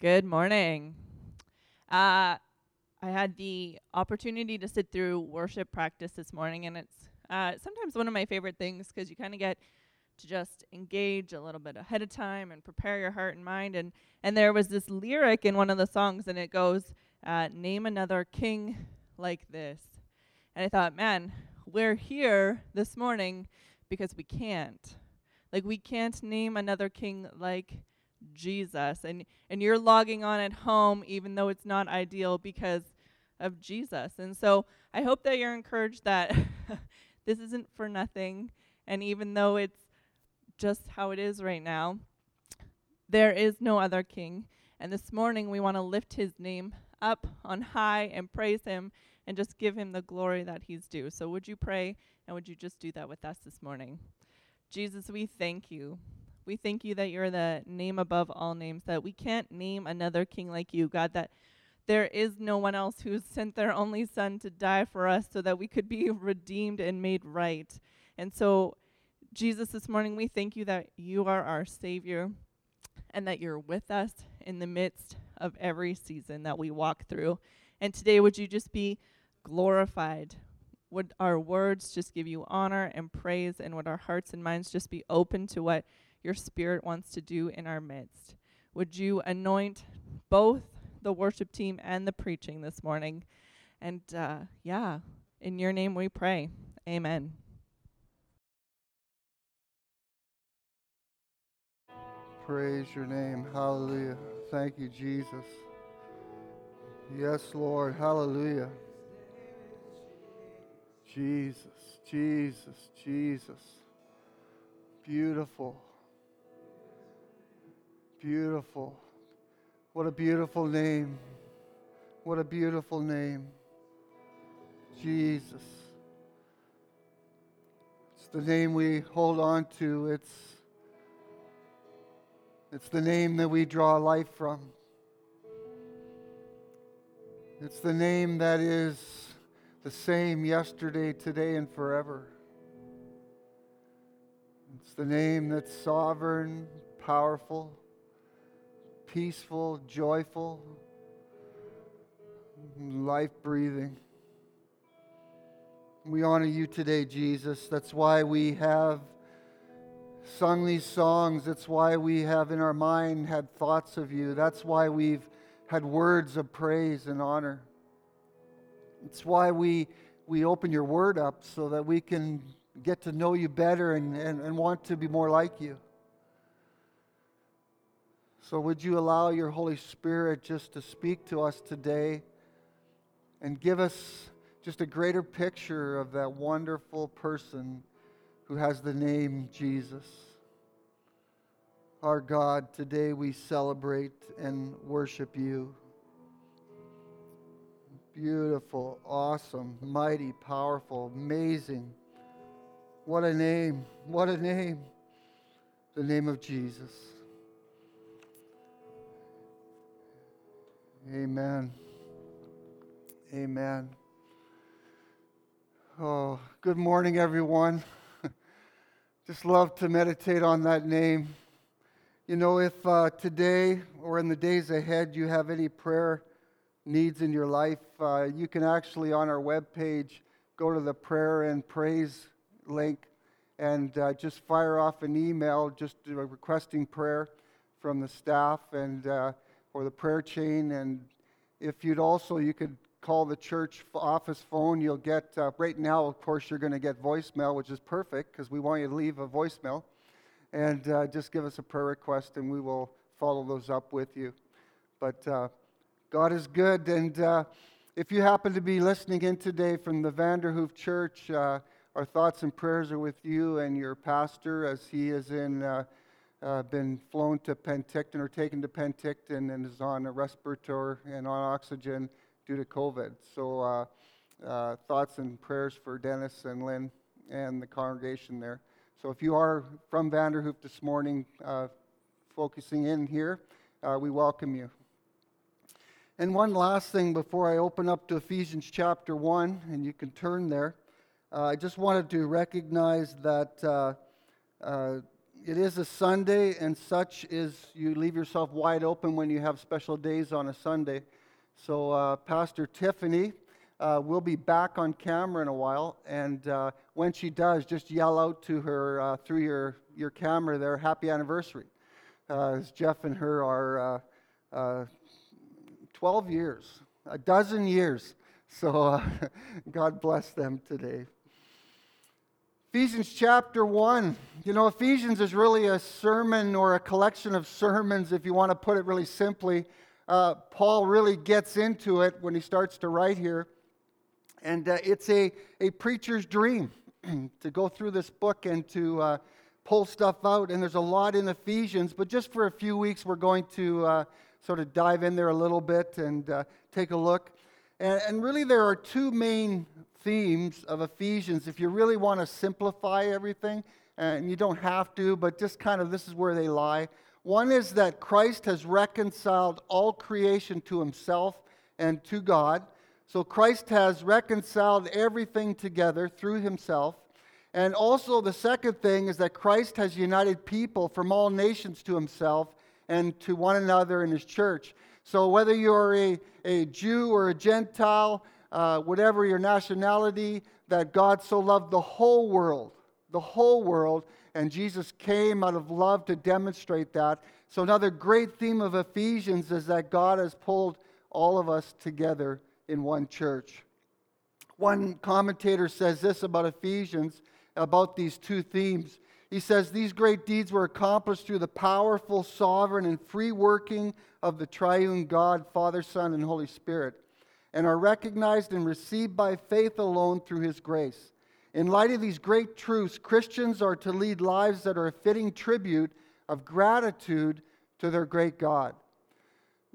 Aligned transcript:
Good 0.00 0.24
morning. 0.24 0.94
Uh, 1.92 2.40
I 3.02 3.10
had 3.10 3.36
the 3.36 3.78
opportunity 3.92 4.56
to 4.56 4.66
sit 4.66 4.90
through 4.90 5.20
worship 5.20 5.70
practice 5.72 6.12
this 6.12 6.32
morning, 6.32 6.64
and 6.64 6.78
it's 6.78 7.10
uh, 7.28 7.52
sometimes 7.62 7.94
one 7.94 8.08
of 8.08 8.14
my 8.14 8.24
favorite 8.24 8.56
things 8.56 8.88
because 8.88 9.10
you 9.10 9.16
kind 9.16 9.34
of 9.34 9.40
get 9.40 9.58
to 10.16 10.26
just 10.26 10.64
engage 10.72 11.34
a 11.34 11.40
little 11.42 11.60
bit 11.60 11.76
ahead 11.76 12.00
of 12.00 12.08
time 12.08 12.50
and 12.50 12.64
prepare 12.64 12.98
your 12.98 13.10
heart 13.10 13.36
and 13.36 13.44
mind. 13.44 13.76
And 13.76 13.92
and 14.22 14.34
there 14.34 14.54
was 14.54 14.68
this 14.68 14.88
lyric 14.88 15.44
in 15.44 15.54
one 15.54 15.68
of 15.68 15.76
the 15.76 15.86
songs, 15.86 16.28
and 16.28 16.38
it 16.38 16.50
goes, 16.50 16.94
uh, 17.26 17.50
"Name 17.52 17.84
another 17.84 18.24
king 18.24 18.86
like 19.18 19.48
this." 19.50 19.80
And 20.56 20.64
I 20.64 20.70
thought, 20.70 20.96
man, 20.96 21.30
we're 21.66 21.96
here 21.96 22.62
this 22.72 22.96
morning 22.96 23.48
because 23.90 24.16
we 24.16 24.24
can't. 24.24 24.96
Like 25.52 25.66
we 25.66 25.76
can't 25.76 26.22
name 26.22 26.56
another 26.56 26.88
king 26.88 27.28
like 27.36 27.80
Jesus. 28.32 29.04
And 29.04 29.24
and 29.48 29.62
you're 29.62 29.78
logging 29.78 30.24
on 30.24 30.40
at 30.40 30.52
home 30.52 31.04
even 31.06 31.34
though 31.34 31.48
it's 31.48 31.66
not 31.66 31.88
ideal 31.88 32.38
because 32.38 32.82
of 33.38 33.60
Jesus. 33.60 34.18
And 34.18 34.36
so 34.36 34.66
I 34.92 35.02
hope 35.02 35.22
that 35.24 35.38
you're 35.38 35.54
encouraged 35.54 36.04
that 36.04 36.36
this 37.26 37.38
isn't 37.38 37.68
for 37.74 37.88
nothing 37.88 38.50
and 38.86 39.02
even 39.02 39.34
though 39.34 39.56
it's 39.56 39.86
just 40.58 40.88
how 40.96 41.10
it 41.10 41.18
is 41.18 41.42
right 41.42 41.62
now, 41.62 41.98
there 43.08 43.32
is 43.32 43.60
no 43.60 43.78
other 43.78 44.02
king. 44.02 44.46
And 44.78 44.92
this 44.92 45.12
morning 45.12 45.48
we 45.48 45.60
want 45.60 45.76
to 45.76 45.82
lift 45.82 46.14
his 46.14 46.32
name 46.38 46.74
up 47.00 47.26
on 47.44 47.62
high 47.62 48.10
and 48.12 48.32
praise 48.32 48.62
him 48.64 48.92
and 49.26 49.36
just 49.36 49.58
give 49.58 49.76
him 49.76 49.92
the 49.92 50.02
glory 50.02 50.42
that 50.42 50.64
he's 50.66 50.86
due. 50.86 51.10
So 51.10 51.28
would 51.28 51.46
you 51.46 51.56
pray 51.56 51.96
and 52.26 52.34
would 52.34 52.48
you 52.48 52.54
just 52.54 52.78
do 52.78 52.92
that 52.92 53.08
with 53.08 53.24
us 53.24 53.38
this 53.44 53.62
morning? 53.62 53.98
Jesus, 54.70 55.08
we 55.08 55.26
thank 55.26 55.70
you. 55.70 55.98
We 56.50 56.56
thank 56.56 56.82
you 56.82 56.96
that 56.96 57.10
you're 57.10 57.30
the 57.30 57.62
name 57.64 58.00
above 58.00 58.28
all 58.28 58.56
names, 58.56 58.82
that 58.86 59.04
we 59.04 59.12
can't 59.12 59.52
name 59.52 59.86
another 59.86 60.24
king 60.24 60.50
like 60.50 60.74
you, 60.74 60.88
God, 60.88 61.12
that 61.12 61.30
there 61.86 62.06
is 62.06 62.40
no 62.40 62.58
one 62.58 62.74
else 62.74 63.02
who 63.02 63.20
sent 63.32 63.54
their 63.54 63.72
only 63.72 64.04
son 64.04 64.40
to 64.40 64.50
die 64.50 64.84
for 64.84 65.06
us 65.06 65.26
so 65.32 65.42
that 65.42 65.60
we 65.60 65.68
could 65.68 65.88
be 65.88 66.10
redeemed 66.10 66.80
and 66.80 67.00
made 67.00 67.24
right. 67.24 67.72
And 68.18 68.34
so, 68.34 68.76
Jesus, 69.32 69.68
this 69.68 69.88
morning 69.88 70.16
we 70.16 70.26
thank 70.26 70.56
you 70.56 70.64
that 70.64 70.88
you 70.96 71.26
are 71.26 71.44
our 71.44 71.64
Savior 71.64 72.32
and 73.10 73.28
that 73.28 73.38
you're 73.38 73.60
with 73.60 73.88
us 73.88 74.10
in 74.40 74.58
the 74.58 74.66
midst 74.66 75.18
of 75.36 75.56
every 75.60 75.94
season 75.94 76.42
that 76.42 76.58
we 76.58 76.72
walk 76.72 77.06
through. 77.06 77.38
And 77.80 77.94
today, 77.94 78.18
would 78.18 78.38
you 78.38 78.48
just 78.48 78.72
be 78.72 78.98
glorified? 79.44 80.34
Would 80.90 81.12
our 81.20 81.38
words 81.38 81.92
just 81.92 82.12
give 82.12 82.26
you 82.26 82.44
honor 82.48 82.90
and 82.92 83.12
praise? 83.12 83.60
And 83.60 83.76
would 83.76 83.86
our 83.86 83.98
hearts 83.98 84.32
and 84.32 84.42
minds 84.42 84.72
just 84.72 84.90
be 84.90 85.04
open 85.08 85.46
to 85.46 85.62
what 85.62 85.84
your 86.22 86.34
Spirit 86.34 86.84
wants 86.84 87.10
to 87.10 87.20
do 87.20 87.48
in 87.48 87.66
our 87.66 87.80
midst. 87.80 88.34
Would 88.74 88.96
you 88.96 89.20
anoint 89.20 89.84
both 90.28 90.62
the 91.02 91.12
worship 91.12 91.52
team 91.52 91.80
and 91.82 92.06
the 92.06 92.12
preaching 92.12 92.60
this 92.60 92.82
morning? 92.82 93.24
And 93.80 94.02
uh, 94.14 94.38
yeah, 94.62 94.98
in 95.40 95.58
your 95.58 95.72
name 95.72 95.94
we 95.94 96.08
pray. 96.08 96.50
Amen. 96.88 97.32
Praise 102.46 102.86
your 102.94 103.06
name. 103.06 103.46
Hallelujah. 103.52 104.16
Thank 104.50 104.78
you, 104.78 104.88
Jesus. 104.88 105.46
Yes, 107.16 107.54
Lord. 107.54 107.94
Hallelujah. 107.94 108.68
Jesus, 111.12 111.98
Jesus, 112.08 112.90
Jesus. 113.04 113.60
Beautiful. 115.04 115.80
Beautiful. 118.20 118.94
What 119.94 120.06
a 120.06 120.10
beautiful 120.10 120.66
name. 120.66 121.18
What 122.22 122.38
a 122.38 122.44
beautiful 122.44 123.00
name. 123.00 123.48
Jesus. 125.00 125.62
It's 128.14 128.28
the 128.28 128.42
name 128.42 128.74
we 128.74 129.00
hold 129.00 129.40
on 129.40 129.64
to. 129.78 130.08
It's, 130.08 130.30
it's 132.70 132.90
the 132.90 133.00
name 133.00 133.38
that 133.38 133.48
we 133.48 133.64
draw 133.64 133.96
life 133.96 134.28
from. 134.36 134.60
It's 137.62 137.80
the 137.80 137.94
name 137.94 138.36
that 138.36 138.60
is 138.60 139.32
the 139.82 139.90
same 139.90 140.44
yesterday, 140.44 141.14
today, 141.14 141.56
and 141.56 141.70
forever. 141.70 142.26
It's 144.76 144.92
the 144.92 145.06
name 145.06 145.48
that's 145.48 145.74
sovereign, 145.74 146.68
powerful, 146.98 147.79
peaceful, 149.12 149.80
joyful, 149.88 150.62
life 152.78 153.30
breathing. 153.42 153.96
We 156.04 156.22
honor 156.22 156.46
you 156.46 156.68
today, 156.68 157.04
Jesus. 157.04 157.66
That's 157.66 157.92
why 157.92 158.22
we 158.22 158.52
have 158.54 159.00
sung 160.38 160.64
these 160.64 160.84
songs. 160.84 161.44
That's 161.44 161.66
why 161.68 161.96
we 161.96 162.22
have 162.22 162.52
in 162.52 162.60
our 162.60 162.72
mind 162.72 163.26
had 163.26 163.52
thoughts 163.56 163.96
of 163.96 164.12
you. 164.12 164.34
That's 164.34 164.64
why 164.64 164.88
we've 164.88 165.28
had 165.66 165.84
words 165.84 166.36
of 166.36 166.52
praise 166.52 167.06
and 167.06 167.20
honor. 167.20 167.62
It's 169.04 169.24
why 169.24 169.50
we, 169.50 169.88
we 170.26 170.44
open 170.44 170.70
your 170.70 170.84
word 170.84 171.18
up 171.18 171.42
so 171.42 171.68
that 171.70 171.84
we 171.84 172.00
can 172.00 172.42
get 172.80 173.02
to 173.02 173.12
know 173.12 173.34
you 173.34 173.48
better 173.48 173.94
and, 173.94 174.16
and, 174.16 174.40
and 174.40 174.56
want 174.56 174.84
to 174.84 174.96
be 174.96 175.08
more 175.08 175.30
like 175.30 175.60
you. 175.60 175.78
So, 178.42 178.58
would 178.58 178.82
you 178.82 178.98
allow 178.98 179.28
your 179.30 179.50
Holy 179.50 179.76
Spirit 179.76 180.42
just 180.42 180.72
to 180.72 180.82
speak 180.82 181.26
to 181.26 181.42
us 181.42 181.60
today 181.60 182.22
and 183.42 183.60
give 183.60 183.78
us 183.78 184.30
just 184.64 184.80
a 184.80 184.86
greater 184.86 185.22
picture 185.22 185.98
of 185.98 186.12
that 186.12 186.32
wonderful 186.32 187.08
person 187.08 187.82
who 188.46 188.56
has 188.56 188.80
the 188.80 188.94
name 188.94 189.50
Jesus? 189.52 190.06
Our 192.02 192.20
God, 192.22 192.72
today 192.72 193.12
we 193.12 193.32
celebrate 193.32 194.12
and 194.38 194.74
worship 194.86 195.36
you. 195.36 195.74
Beautiful, 198.14 198.98
awesome, 199.04 199.76
mighty, 199.82 200.32
powerful, 200.44 201.12
amazing. 201.14 201.92
What 203.04 203.22
a 203.22 203.34
name! 203.34 203.84
What 204.06 204.28
a 204.30 204.36
name! 204.36 204.80
The 205.94 206.02
name 206.02 206.26
of 206.26 206.40
Jesus. 206.40 206.90
Amen. 211.12 211.72
Amen. 213.34 213.88
Oh, 216.00 216.38
good 216.60 216.76
morning, 216.76 217.18
everyone. 217.18 217.82
Just 219.26 219.44
love 219.44 219.74
to 219.76 219.88
meditate 219.88 220.44
on 220.44 220.62
that 220.62 220.86
name. 220.86 221.34
You 222.28 222.36
know, 222.36 222.60
if 222.60 222.74
uh, 222.86 223.10
today 223.10 223.80
or 224.00 224.20
in 224.20 224.28
the 224.28 224.36
days 224.36 224.70
ahead 224.70 225.16
you 225.16 225.26
have 225.26 225.50
any 225.50 225.68
prayer 225.68 226.22
needs 226.86 227.22
in 227.22 227.32
your 227.32 227.46
life, 227.46 227.80
uh, 227.98 228.28
you 228.32 228.46
can 228.46 228.62
actually 228.62 229.12
on 229.12 229.28
our 229.28 229.40
webpage 229.40 230.20
go 230.56 230.72
to 230.72 230.78
the 230.78 230.94
prayer 230.94 231.42
and 231.42 231.66
praise 231.66 232.28
link 232.68 233.08
and 233.58 233.98
uh, 233.98 234.12
just 234.12 234.46
fire 234.46 234.78
off 234.78 235.02
an 235.02 235.16
email 235.16 235.70
just 235.70 235.96
requesting 236.06 236.86
prayer 236.86 237.30
from 237.80 237.98
the 237.98 238.08
staff 238.08 238.60
and 238.72 239.08
uh, 239.08 239.32
or 239.74 239.84
the 239.84 239.90
prayer 239.90 240.22
chain. 240.22 240.72
And 240.72 241.00
if 241.60 241.84
you'd 241.84 241.98
also, 241.98 242.38
you 242.38 242.54
could 242.54 242.76
call 243.00 243.24
the 243.24 243.36
church 243.36 243.84
office 243.94 244.44
phone. 244.50 244.80
You'll 244.80 244.96
get, 244.96 245.32
uh, 245.36 245.52
right 245.58 245.78
now, 245.78 246.06
of 246.06 246.20
course, 246.20 246.50
you're 246.50 246.58
going 246.58 246.72
to 246.72 246.78
get 246.78 247.02
voicemail, 247.02 247.54
which 247.54 247.70
is 247.70 247.80
perfect 247.80 248.32
because 248.32 248.50
we 248.50 248.60
want 248.60 248.82
you 248.82 248.88
to 248.88 248.94
leave 248.94 249.18
a 249.18 249.28
voicemail. 249.28 249.84
And 250.52 250.86
uh, 250.88 251.06
just 251.06 251.32
give 251.32 251.44
us 251.44 251.58
a 251.58 251.62
prayer 251.62 251.86
request 251.86 252.36
and 252.36 252.50
we 252.50 252.60
will 252.60 252.90
follow 253.18 253.44
those 253.44 253.70
up 253.70 253.92
with 253.92 254.16
you. 254.16 254.32
But 254.98 255.26
uh, 255.26 255.48
God 256.10 256.32
is 256.32 256.46
good. 256.46 256.88
And 256.88 257.18
uh, 257.20 257.44
if 257.96 258.10
you 258.10 258.20
happen 258.20 258.52
to 258.54 258.60
be 258.60 258.80
listening 258.80 259.22
in 259.22 259.36
today 259.36 259.76
from 259.76 260.02
the 260.02 260.10
Vanderhoof 260.10 260.74
Church, 260.74 261.30
uh, 261.30 261.60
our 261.94 262.04
thoughts 262.04 262.42
and 262.42 262.54
prayers 262.54 262.92
are 262.92 262.98
with 262.98 263.24
you 263.24 263.58
and 263.58 263.76
your 263.76 263.94
pastor 263.94 264.66
as 264.66 264.86
he 264.86 265.10
is 265.10 265.30
in 265.30 265.62
uh, 266.42 266.62
been 266.62 266.98
flown 267.10 267.38
to 267.40 267.54
Penticton 267.54 268.16
or 268.16 268.28
taken 268.28 268.62
to 268.62 268.68
Penticton 268.68 269.52
and 269.54 269.66
is 269.66 269.80
on 269.80 270.06
a 270.06 270.10
respirator 270.10 271.00
and 271.04 271.26
on 271.26 271.52
oxygen 271.52 272.08
due 272.46 272.56
to 272.56 272.64
COVID. 272.64 273.12
So, 273.34 273.60
uh, 273.60 273.84
uh, 274.46 274.76
thoughts 274.88 275.18
and 275.18 275.38
prayers 275.40 275.78
for 275.84 275.98
Dennis 275.98 276.46
and 276.46 276.64
Lynn 276.64 276.90
and 277.30 277.60
the 277.60 277.66
congregation 277.66 278.40
there. 278.40 278.60
So, 279.02 279.10
if 279.10 279.22
you 279.22 279.34
are 279.34 279.64
from 279.90 280.10
Vanderhoof 280.10 280.56
this 280.62 280.82
morning, 280.82 281.26
uh, 281.44 281.68
focusing 282.34 282.84
in 282.84 283.06
here, 283.06 283.40
uh, 283.82 283.98
we 284.00 284.10
welcome 284.10 284.54
you. 284.54 284.70
And 286.18 286.34
one 286.34 286.54
last 286.54 286.90
thing 286.90 287.12
before 287.12 287.52
I 287.52 287.58
open 287.58 287.88
up 287.88 288.08
to 288.08 288.16
Ephesians 288.16 288.68
chapter 288.70 289.14
1, 289.14 289.62
and 289.72 289.84
you 289.84 289.92
can 289.92 290.10
turn 290.10 290.48
there, 290.48 290.74
uh, 291.32 291.44
I 291.44 291.56
just 291.56 291.78
wanted 291.78 292.10
to 292.10 292.26
recognize 292.26 293.14
that 293.22 293.96
it 295.46 295.56
is 295.56 295.78
a 295.78 295.84
Sunday, 295.84 296.56
and 296.58 296.76
such 296.76 297.24
is 297.30 297.68
you 297.74 297.94
leave 297.94 298.14
yourself 298.14 298.52
wide 298.52 298.84
open 298.84 299.16
when 299.16 299.30
you 299.30 299.40
have 299.40 299.58
special 299.58 299.96
days 299.96 300.32
on 300.32 300.48
a 300.48 300.54
Sunday. 300.54 301.02
So, 301.56 301.92
uh, 301.92 302.16
Pastor 302.16 302.66
Tiffany 302.66 303.32
uh, 303.78 304.02
will 304.04 304.20
be 304.20 304.36
back 304.36 304.76
on 304.76 304.92
camera 304.92 305.40
in 305.42 305.48
a 305.48 305.52
while, 305.52 305.96
and 306.06 306.46
uh, 306.46 306.72
when 306.94 307.12
she 307.12 307.30
does, 307.30 307.64
just 307.64 307.90
yell 307.90 308.18
out 308.18 308.42
to 308.42 308.60
her 308.60 309.00
uh, 309.00 309.16
through 309.16 309.42
your, 309.42 309.78
your 309.96 310.10
camera 310.10 310.58
there, 310.58 310.76
Happy 310.76 311.08
Anniversary. 311.08 311.66
Uh, 312.28 312.54
as 312.54 312.70
Jeff 312.70 313.04
and 313.04 313.16
her 313.16 313.42
are 313.42 314.02
uh, 314.52 314.84
12 315.94 316.30
years, 316.30 316.80
a 317.06 317.18
dozen 317.18 317.66
years. 317.66 318.14
So, 318.48 319.02
God 319.70 320.00
bless 320.00 320.30
them 320.30 320.60
today. 320.68 321.06
Ephesians 322.72 323.12
chapter 323.12 323.66
1. 323.66 324.16
You 324.44 324.52
know, 324.52 324.68
Ephesians 324.68 325.20
is 325.20 325.34
really 325.34 325.66
a 325.66 325.80
sermon 325.80 326.54
or 326.54 326.76
a 326.76 326.78
collection 326.78 327.34
of 327.34 327.48
sermons, 327.48 328.12
if 328.12 328.24
you 328.24 328.32
want 328.32 328.52
to 328.52 328.54
put 328.54 328.78
it 328.78 328.84
really 328.84 329.06
simply. 329.06 329.64
Uh, 330.06 330.36
Paul 330.36 330.86
really 330.86 331.16
gets 331.16 331.56
into 331.56 332.02
it 332.02 332.14
when 332.20 332.32
he 332.32 332.40
starts 332.40 332.78
to 332.78 332.88
write 332.88 333.18
here. 333.18 333.48
And 334.44 334.68
uh, 334.68 334.76
it's 334.84 335.10
a, 335.10 335.32
a 335.60 335.70
preacher's 335.70 336.26
dream 336.26 336.70
to 337.40 337.50
go 337.50 337.68
through 337.68 337.90
this 337.90 338.08
book 338.08 338.46
and 338.46 338.68
to 338.68 339.02
uh, 339.02 339.18
pull 339.64 339.84
stuff 339.84 340.24
out. 340.24 340.52
And 340.52 340.62
there's 340.62 340.76
a 340.76 340.80
lot 340.80 341.16
in 341.16 341.26
Ephesians, 341.26 341.92
but 341.92 342.06
just 342.06 342.32
for 342.32 342.46
a 342.46 342.52
few 342.52 342.76
weeks, 342.76 343.04
we're 343.04 343.16
going 343.16 343.46
to 343.56 343.84
uh, 343.84 344.04
sort 344.42 344.60
of 344.60 344.72
dive 344.72 345.02
in 345.02 345.16
there 345.16 345.30
a 345.30 345.34
little 345.34 345.60
bit 345.60 345.98
and 345.98 346.30
uh, 346.30 346.44
take 346.70 346.92
a 346.92 346.96
look. 346.96 347.32
And, 347.80 348.00
and 348.06 348.22
really, 348.22 348.44
there 348.44 348.64
are 348.64 348.76
two 348.76 349.10
main 349.10 349.66
themes 350.00 350.64
of 350.64 350.80
Ephesians, 350.80 351.46
if 351.48 351.60
you 351.60 351.68
really 351.68 351.96
want 351.96 352.20
to 352.20 352.26
simplify 352.26 353.04
everything, 353.04 353.62
and 354.00 354.30
you 354.30 354.36
don't 354.36 354.58
have 354.58 354.94
to, 354.94 355.14
but 355.14 355.38
just 355.38 355.58
kind 355.58 355.80
of 355.80 355.90
this 355.90 356.08
is 356.08 356.14
where 356.14 356.34
they 356.34 356.48
lie. 356.48 356.88
One 357.22 357.52
is 357.52 357.72
that 357.72 358.00
Christ 358.00 358.46
has 358.46 358.64
reconciled 358.64 359.62
all 359.68 359.92
creation 359.92 360.62
to 360.62 360.80
himself 360.80 361.36
and 361.78 362.02
to 362.04 362.22
God. 362.22 362.62
So 363.06 363.22
Christ 363.22 363.68
has 363.68 364.02
reconciled 364.02 364.88
everything 364.88 365.54
together 365.54 366.08
through 366.08 366.40
himself. 366.40 366.96
And 367.52 367.74
also, 367.74 368.20
the 368.20 368.32
second 368.32 368.80
thing 368.80 369.08
is 369.08 369.16
that 369.18 369.34
Christ 369.34 369.76
has 369.76 369.98
united 369.98 370.46
people 370.46 370.88
from 370.88 371.12
all 371.12 371.28
nations 371.28 371.82
to 371.82 371.94
himself 371.94 372.54
and 372.88 373.18
to 373.20 373.34
one 373.34 373.56
another 373.56 374.02
in 374.04 374.10
his 374.10 374.24
church. 374.24 374.74
So, 375.02 375.28
whether 375.28 375.52
you're 375.52 375.94
a, 375.94 376.20
a 376.44 376.66
Jew 376.66 377.10
or 377.10 377.30
a 377.30 377.34
Gentile, 377.34 378.24
uh, 378.52 378.80
whatever 378.80 379.24
your 379.24 379.38
nationality, 379.38 380.42
that 380.68 380.92
God 380.92 381.22
so 381.22 381.38
loved 381.38 381.70
the 381.70 381.80
whole 381.80 382.30
world, 382.30 382.72
the 383.10 383.20
whole 383.20 383.62
world, 383.62 384.04
and 384.34 384.50
Jesus 384.50 384.92
came 384.92 385.42
out 385.42 385.54
of 385.54 385.70
love 385.70 386.04
to 386.06 386.16
demonstrate 386.16 386.92
that. 386.92 387.22
So, 387.48 387.62
another 387.62 387.90
great 387.90 388.38
theme 388.38 388.60
of 388.60 388.74
Ephesians 388.74 389.50
is 389.50 389.66
that 389.66 389.90
God 389.90 390.18
has 390.18 390.34
pulled 390.34 390.78
all 391.10 391.38
of 391.38 391.48
us 391.48 391.74
together 391.80 392.40
in 392.68 392.82
one 392.84 393.08
church. 393.08 393.64
One 394.56 394.94
commentator 394.94 395.68
says 395.68 396.00
this 396.00 396.22
about 396.22 396.46
Ephesians, 396.46 397.22
about 397.56 397.96
these 397.96 398.18
two 398.18 398.42
themes. 398.42 399.00
He 399.30 399.40
says, 399.40 399.72
These 399.72 399.92
great 399.92 400.26
deeds 400.26 400.52
were 400.52 400.64
accomplished 400.64 401.26
through 401.26 401.40
the 401.40 401.48
powerful, 401.48 402.22
sovereign, 402.22 402.86
and 402.86 403.00
free 403.08 403.32
working 403.32 403.94
of 404.22 404.38
the 404.38 404.46
triune 404.46 405.06
God, 405.06 405.46
Father, 405.52 405.82
Son, 405.82 406.14
and 406.14 406.22
Holy 406.22 406.46
Spirit 406.46 406.99
and 407.52 407.66
are 407.66 407.78
recognized 407.78 408.52
and 408.52 408.64
received 408.64 409.16
by 409.16 409.36
faith 409.36 409.78
alone 409.78 410.20
through 410.20 410.40
His 410.40 410.60
grace. 410.60 411.12
In 411.52 411.66
light 411.66 411.90
of 411.90 412.00
these 412.00 412.18
great 412.18 412.56
truths, 412.56 412.96
Christians 412.98 413.60
are 413.60 413.76
to 413.76 413.92
lead 413.92 414.20
lives 414.20 414.62
that 414.62 414.78
are 414.78 414.86
a 414.86 414.92
fitting 414.92 415.32
tribute 415.32 415.90
of 416.28 416.44
gratitude 416.44 417.42
to 417.80 417.90
their 417.90 418.06
great 418.06 418.38
God. 418.38 418.74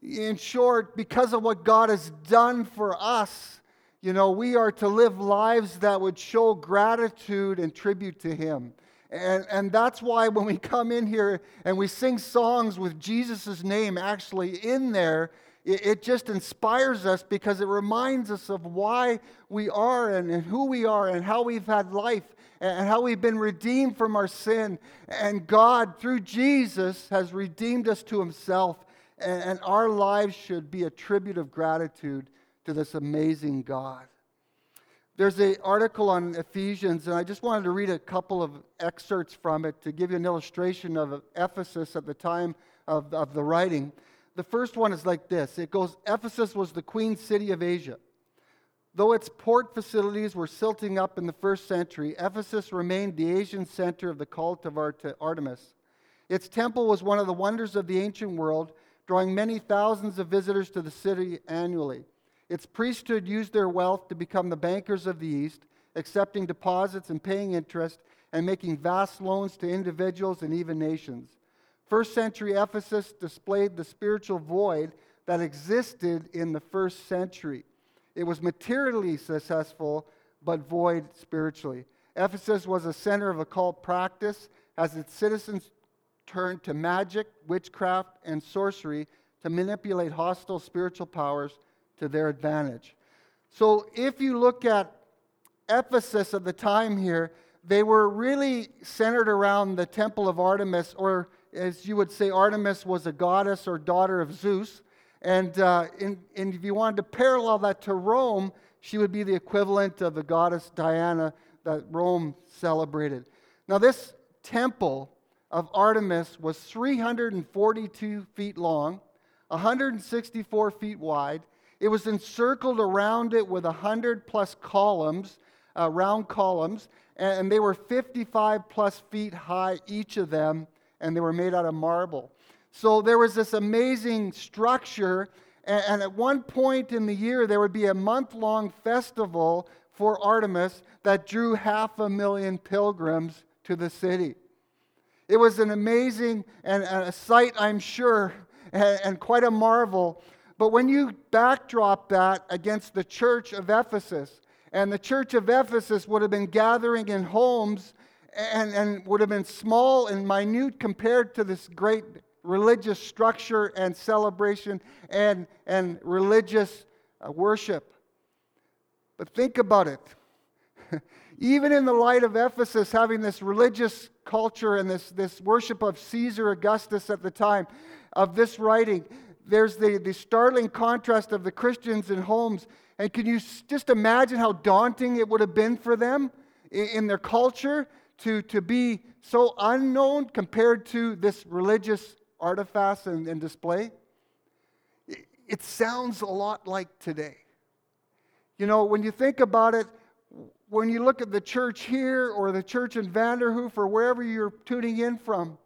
In 0.02 0.38
short, 0.38 0.96
because 0.96 1.34
of 1.34 1.44
what 1.44 1.66
God 1.66 1.90
has 1.90 2.12
done 2.28 2.64
for 2.64 2.96
us, 3.00 3.60
you 4.02 4.14
know, 4.14 4.32
we 4.32 4.56
are 4.56 4.72
to 4.74 4.88
live 4.88 5.20
lives 5.20 5.80
that 5.80 6.00
would 6.00 6.18
show 6.18 6.54
gratitude 6.54 7.60
and 7.60 7.74
tribute 7.74 8.20
to 8.22 8.34
Him. 8.34 8.74
And, 9.10 9.46
and 9.50 9.72
that's 9.72 10.02
why 10.02 10.28
when 10.28 10.46
we 10.46 10.58
come 10.58 10.92
in 10.92 11.08
here 11.08 11.42
and 11.64 11.78
we 11.78 11.88
sing 11.88 12.18
songs 12.18 12.78
with 12.78 13.00
Jesus' 13.00 13.64
name 13.64 13.98
actually 13.98 14.58
in 14.58 14.92
there, 14.92 15.32
it 15.66 16.04
just 16.04 16.30
inspires 16.30 17.06
us 17.06 17.24
because 17.24 17.60
it 17.60 17.68
reminds 17.68 18.30
us 18.30 18.50
of 18.50 18.66
why 18.66 19.20
we 19.50 19.70
are 19.70 20.14
and, 20.14 20.30
and 20.30 20.44
who 20.44 20.66
we 20.66 20.86
are 20.86 21.10
and 21.10 21.26
how 21.26 21.42
we've 21.42 21.66
had 21.66 21.92
life 21.92 22.24
and 22.62 22.88
how 22.88 23.02
we've 23.02 23.22
been 23.22 23.38
redeemed 23.38 23.98
from 23.98 24.16
our 24.16 24.28
sin. 24.28 24.78
And 25.08 25.46
God, 25.48 26.00
through 26.00 26.22
Jesus, 26.22 27.10
has 27.10 27.34
redeemed 27.34 27.88
us 27.88 28.04
to 28.04 28.20
himself. 28.20 28.78
And, 29.18 29.44
and 29.44 29.60
our 29.64 29.90
lives 29.90 30.36
should 30.36 30.70
be 30.70 30.84
a 30.84 30.90
tribute 30.90 31.38
of 31.38 31.52
gratitude 31.52 32.30
to 32.66 32.74
this 32.74 32.94
amazing 32.94 33.64
God. 33.64 34.06
There's 35.18 35.40
an 35.40 35.56
article 35.64 36.10
on 36.10 36.36
Ephesians, 36.36 37.08
and 37.08 37.16
I 37.16 37.24
just 37.24 37.42
wanted 37.42 37.64
to 37.64 37.72
read 37.72 37.90
a 37.90 37.98
couple 37.98 38.44
of 38.44 38.52
excerpts 38.82 39.34
from 39.34 39.64
it 39.64 39.82
to 39.82 39.94
give 39.94 40.12
you 40.12 40.18
an 40.18 40.26
illustration 40.26 40.98
of 40.98 41.22
Ephesus 41.38 41.96
at 41.96 42.06
the 42.06 42.14
time 42.14 42.54
of, 42.88 43.14
of 43.14 43.34
the 43.34 43.42
writing. 43.42 43.94
The 44.36 44.44
first 44.44 44.76
one 44.76 44.92
is 44.92 45.06
like 45.06 45.30
this 45.30 45.58
it 45.58 45.72
goes 45.72 45.96
Ephesus 46.06 46.56
was 46.56 46.72
the 46.72 46.82
queen 46.82 47.16
city 47.16 47.52
of 47.52 47.64
Asia. 47.64 47.98
Though 48.94 49.12
its 49.12 49.30
port 49.30 49.74
facilities 49.74 50.36
were 50.36 50.48
silting 50.48 50.98
up 50.98 51.18
in 51.18 51.28
the 51.28 51.34
first 51.34 51.68
century, 51.68 52.16
Ephesus 52.18 52.72
remained 52.72 53.18
the 53.18 53.30
Asian 53.30 53.66
center 53.66 54.10
of 54.10 54.18
the 54.18 54.26
cult 54.26 54.66
of 54.66 54.78
Artemis. 54.78 55.74
Its 56.30 56.48
temple 56.48 56.88
was 56.88 57.04
one 57.04 57.20
of 57.20 57.28
the 57.28 57.34
wonders 57.34 57.76
of 57.76 57.88
the 57.88 58.00
ancient 58.00 58.32
world, 58.32 58.72
drawing 59.06 59.36
many 59.36 59.60
thousands 59.60 60.18
of 60.18 60.28
visitors 60.28 60.70
to 60.70 60.82
the 60.82 60.92
city 60.92 61.40
annually. 61.48 62.06
Its 62.48 62.66
priesthood 62.66 63.28
used 63.28 63.52
their 63.52 63.68
wealth 63.68 64.08
to 64.08 64.16
become 64.16 64.50
the 64.50 64.56
bankers 64.56 65.08
of 65.08 65.20
the 65.20 65.28
East, 65.28 65.66
accepting 65.96 66.46
deposits 66.46 67.10
and 67.10 67.22
paying 67.22 67.54
interest, 67.54 68.00
and 68.32 68.46
making 68.46 68.78
vast 68.78 69.20
loans 69.20 69.58
to 69.58 69.70
individuals 69.70 70.42
and 70.42 70.54
even 70.54 70.80
nations. 70.80 71.32
First 71.88 72.14
century 72.14 72.54
Ephesus 72.54 73.14
displayed 73.14 73.76
the 73.76 73.84
spiritual 73.84 74.40
void 74.40 74.94
that 75.26 75.42
existed 75.42 76.30
in 76.34 76.52
the 76.52 76.60
first 76.60 77.08
century. 77.08 77.64
It 78.16 78.24
was 78.24 78.42
materially 78.42 79.18
successful, 79.18 80.08
but 80.44 80.68
void 80.68 81.06
spiritually. 81.14 81.86
Ephesus 82.16 82.66
was 82.66 82.86
a 82.86 82.94
center 82.94 83.30
of 83.30 83.40
occult 83.40 83.84
practice 83.84 84.50
as 84.78 84.96
its 84.96 85.14
citizens 85.14 85.72
turned 86.26 86.64
to 86.64 86.74
magic, 86.74 87.28
witchcraft, 87.48 88.18
and 88.24 88.42
sorcery 88.42 89.08
to 89.42 89.50
manipulate 89.50 90.12
hostile 90.12 90.60
spiritual 90.60 91.06
powers 91.06 91.60
to 92.00 92.08
their 92.08 92.30
advantage. 92.30 92.96
So 93.52 93.86
if 93.94 94.20
you 94.20 94.40
look 94.40 94.66
at 94.66 94.92
Ephesus 95.70 96.34
at 96.34 96.44
the 96.44 96.54
time 96.54 96.98
here, 96.98 97.32
they 97.64 97.84
were 97.84 98.10
really 98.10 98.70
centered 98.82 99.30
around 99.30 99.76
the 99.76 99.86
temple 99.86 100.28
of 100.28 100.40
Artemis, 100.40 100.94
or 100.98 101.30
as 101.56 101.88
you 101.88 101.96
would 101.96 102.12
say, 102.12 102.30
Artemis 102.30 102.86
was 102.86 103.08
a 103.08 103.12
goddess 103.12 103.68
or 103.68 103.78
daughter 103.78 104.22
of 104.22 104.34
Zeus. 104.34 104.82
And, 105.22 105.58
uh, 105.60 105.88
in, 105.98 106.20
and 106.36 106.54
if 106.54 106.64
you 106.64 106.74
wanted 106.74 106.98
to 106.98 107.04
parallel 107.04 107.60
that 107.60 107.82
to 107.84 107.94
Rome, 107.94 108.52
she 108.82 108.98
would 108.98 109.12
be 109.12 109.24
the 109.24 109.34
equivalent 109.34 110.02
of 110.02 110.14
the 110.14 110.24
goddess 110.24 110.72
Diana 110.76 111.34
that 111.64 111.86
Rome 111.90 112.36
celebrated. 112.46 113.28
Now, 113.68 113.78
this 113.78 114.14
temple 114.44 115.12
of 115.50 115.70
Artemis 115.74 116.40
was 116.40 116.60
342 116.60 118.28
feet 118.36 118.58
long, 118.58 119.00
164 119.48 120.72
feet 120.72 121.00
wide. 121.00 121.42
It 121.80 121.88
was 121.88 122.06
encircled 122.06 122.80
around 122.80 123.34
it 123.34 123.48
with 123.48 123.64
100 123.64 124.28
plus 124.28 124.56
columns, 124.62 125.40
uh, 125.78 125.90
round 125.90 126.28
columns, 126.28 126.88
and 127.18 127.52
they 127.52 127.60
were 127.60 127.74
55 127.74 128.70
plus 128.70 129.02
feet 129.10 129.34
high, 129.34 129.80
each 129.88 130.18
of 130.18 130.30
them 130.30 130.68
and 131.02 131.16
they 131.16 131.22
were 131.22 131.34
made 131.34 131.54
out 131.54 131.66
of 131.66 131.74
marble. 131.74 132.32
So 132.72 133.02
there 133.02 133.18
was 133.18 133.36
this 133.36 133.54
amazing 133.54 134.34
structure, 134.34 135.30
and, 135.64 136.02
at 136.02 136.14
one 136.14 136.44
point 136.44 136.92
in 136.92 137.06
the 137.06 137.16
year, 137.16 137.48
there 137.48 137.60
would 137.60 137.74
be 137.74 137.86
a 137.86 137.94
month 137.94 138.34
long 138.34 138.70
festival 138.84 139.70
for 139.94 140.22
Artemis 140.24 140.82
that 141.04 141.26
drew 141.26 141.56
half 141.56 141.98
a 142.00 142.10
million 142.10 142.58
pilgrims 142.58 143.46
to 143.64 143.76
the 143.76 143.90
city. 143.90 144.36
It 145.28 145.38
was 145.38 145.60
an 145.60 145.72
amazing 145.72 146.44
and 146.64 146.84
a 146.84 147.12
sight, 147.12 147.54
I'm 147.58 147.80
sure, 147.80 148.34
and, 148.74 149.00
and 149.04 149.20
quite 149.20 149.44
a 149.44 149.52
marvel. 149.52 150.22
But 150.58 150.72
when 150.72 150.88
you 150.88 151.14
backdrop 151.32 152.10
that 152.10 152.46
against 152.50 152.94
the 152.94 153.04
church 153.04 153.54
of 153.54 153.70
Ephesus, 153.70 154.42
and 154.72 154.92
the 154.92 155.00
church 155.00 155.34
of 155.34 155.50
Ephesus 155.50 156.08
would 156.08 156.22
have 156.22 156.32
been 156.32 156.48
gathering 156.48 157.08
in 157.08 157.24
homes 157.24 157.94
and, 158.36 158.74
and 158.74 159.06
would 159.06 159.22
have 159.22 159.30
been 159.30 159.46
small 159.46 160.08
and 160.08 160.28
minute 160.28 160.80
compared 160.80 161.34
to 161.36 161.44
this 161.44 161.68
great 161.70 162.04
religious 162.44 163.00
structure 163.00 163.68
and 163.78 163.96
celebration 163.96 164.82
and, 165.10 165.48
and 165.66 166.00
religious 166.04 166.86
uh, 167.26 167.32
worship. 167.32 167.94
But 169.18 169.34
think 169.34 169.58
about 169.58 169.88
it. 169.88 170.02
Even 171.40 171.72
in 171.72 171.86
the 171.86 171.94
light 171.94 172.24
of 172.24 172.36
Ephesus 172.36 172.92
having 172.92 173.22
this 173.22 173.42
religious 173.42 174.10
culture 174.26 174.76
and 174.78 174.90
this, 174.90 175.12
this 175.12 175.42
worship 175.42 175.82
of 175.82 175.98
Caesar 175.98 176.52
Augustus 176.52 177.10
at 177.10 177.24
the 177.24 177.32
time 177.32 177.68
of 178.14 178.36
this 178.36 178.60
writing, 178.60 179.06
there's 179.46 179.78
the, 179.78 179.98
the 179.98 180.14
startling 180.14 180.70
contrast 180.70 181.32
of 181.32 181.44
the 181.44 181.52
Christians 181.52 182.10
in 182.12 182.22
homes. 182.22 182.68
And 182.98 183.12
can 183.12 183.26
you 183.26 183.40
just 183.68 183.90
imagine 183.90 184.38
how 184.38 184.54
daunting 184.54 185.18
it 185.18 185.28
would 185.28 185.42
have 185.42 185.54
been 185.54 185.78
for 185.78 185.96
them 185.96 186.32
in, 186.72 186.88
in 186.88 187.08
their 187.08 187.18
culture 187.18 187.88
to, 188.20 188.42
to 188.44 188.62
be 188.62 189.02
so 189.22 189.54
unknown 189.58 190.26
compared 190.26 190.86
to 190.88 191.16
this 191.16 191.46
religious 191.48 192.16
artifacts 192.40 193.08
and, 193.08 193.28
and 193.28 193.42
display? 193.42 193.92
It, 195.08 195.26
it 195.48 195.64
sounds 195.64 196.22
a 196.22 196.28
lot 196.28 196.68
like 196.68 196.88
today. 197.00 197.38
You 198.58 198.68
know, 198.68 198.86
when 198.86 199.04
you 199.04 199.12
think 199.12 199.40
about 199.40 199.76
it, 199.76 199.88
when 200.70 200.90
you 200.90 201.04
look 201.04 201.22
at 201.22 201.32
the 201.32 201.42
church 201.42 201.82
here 201.82 202.30
or 202.30 202.52
the 202.52 202.64
church 202.64 202.96
in 202.96 203.10
Vanderhoof 203.10 203.78
or 203.78 203.88
wherever 203.88 204.24
you're 204.24 204.54
tuning 204.66 205.00
in 205.00 205.18
from, 205.18 205.58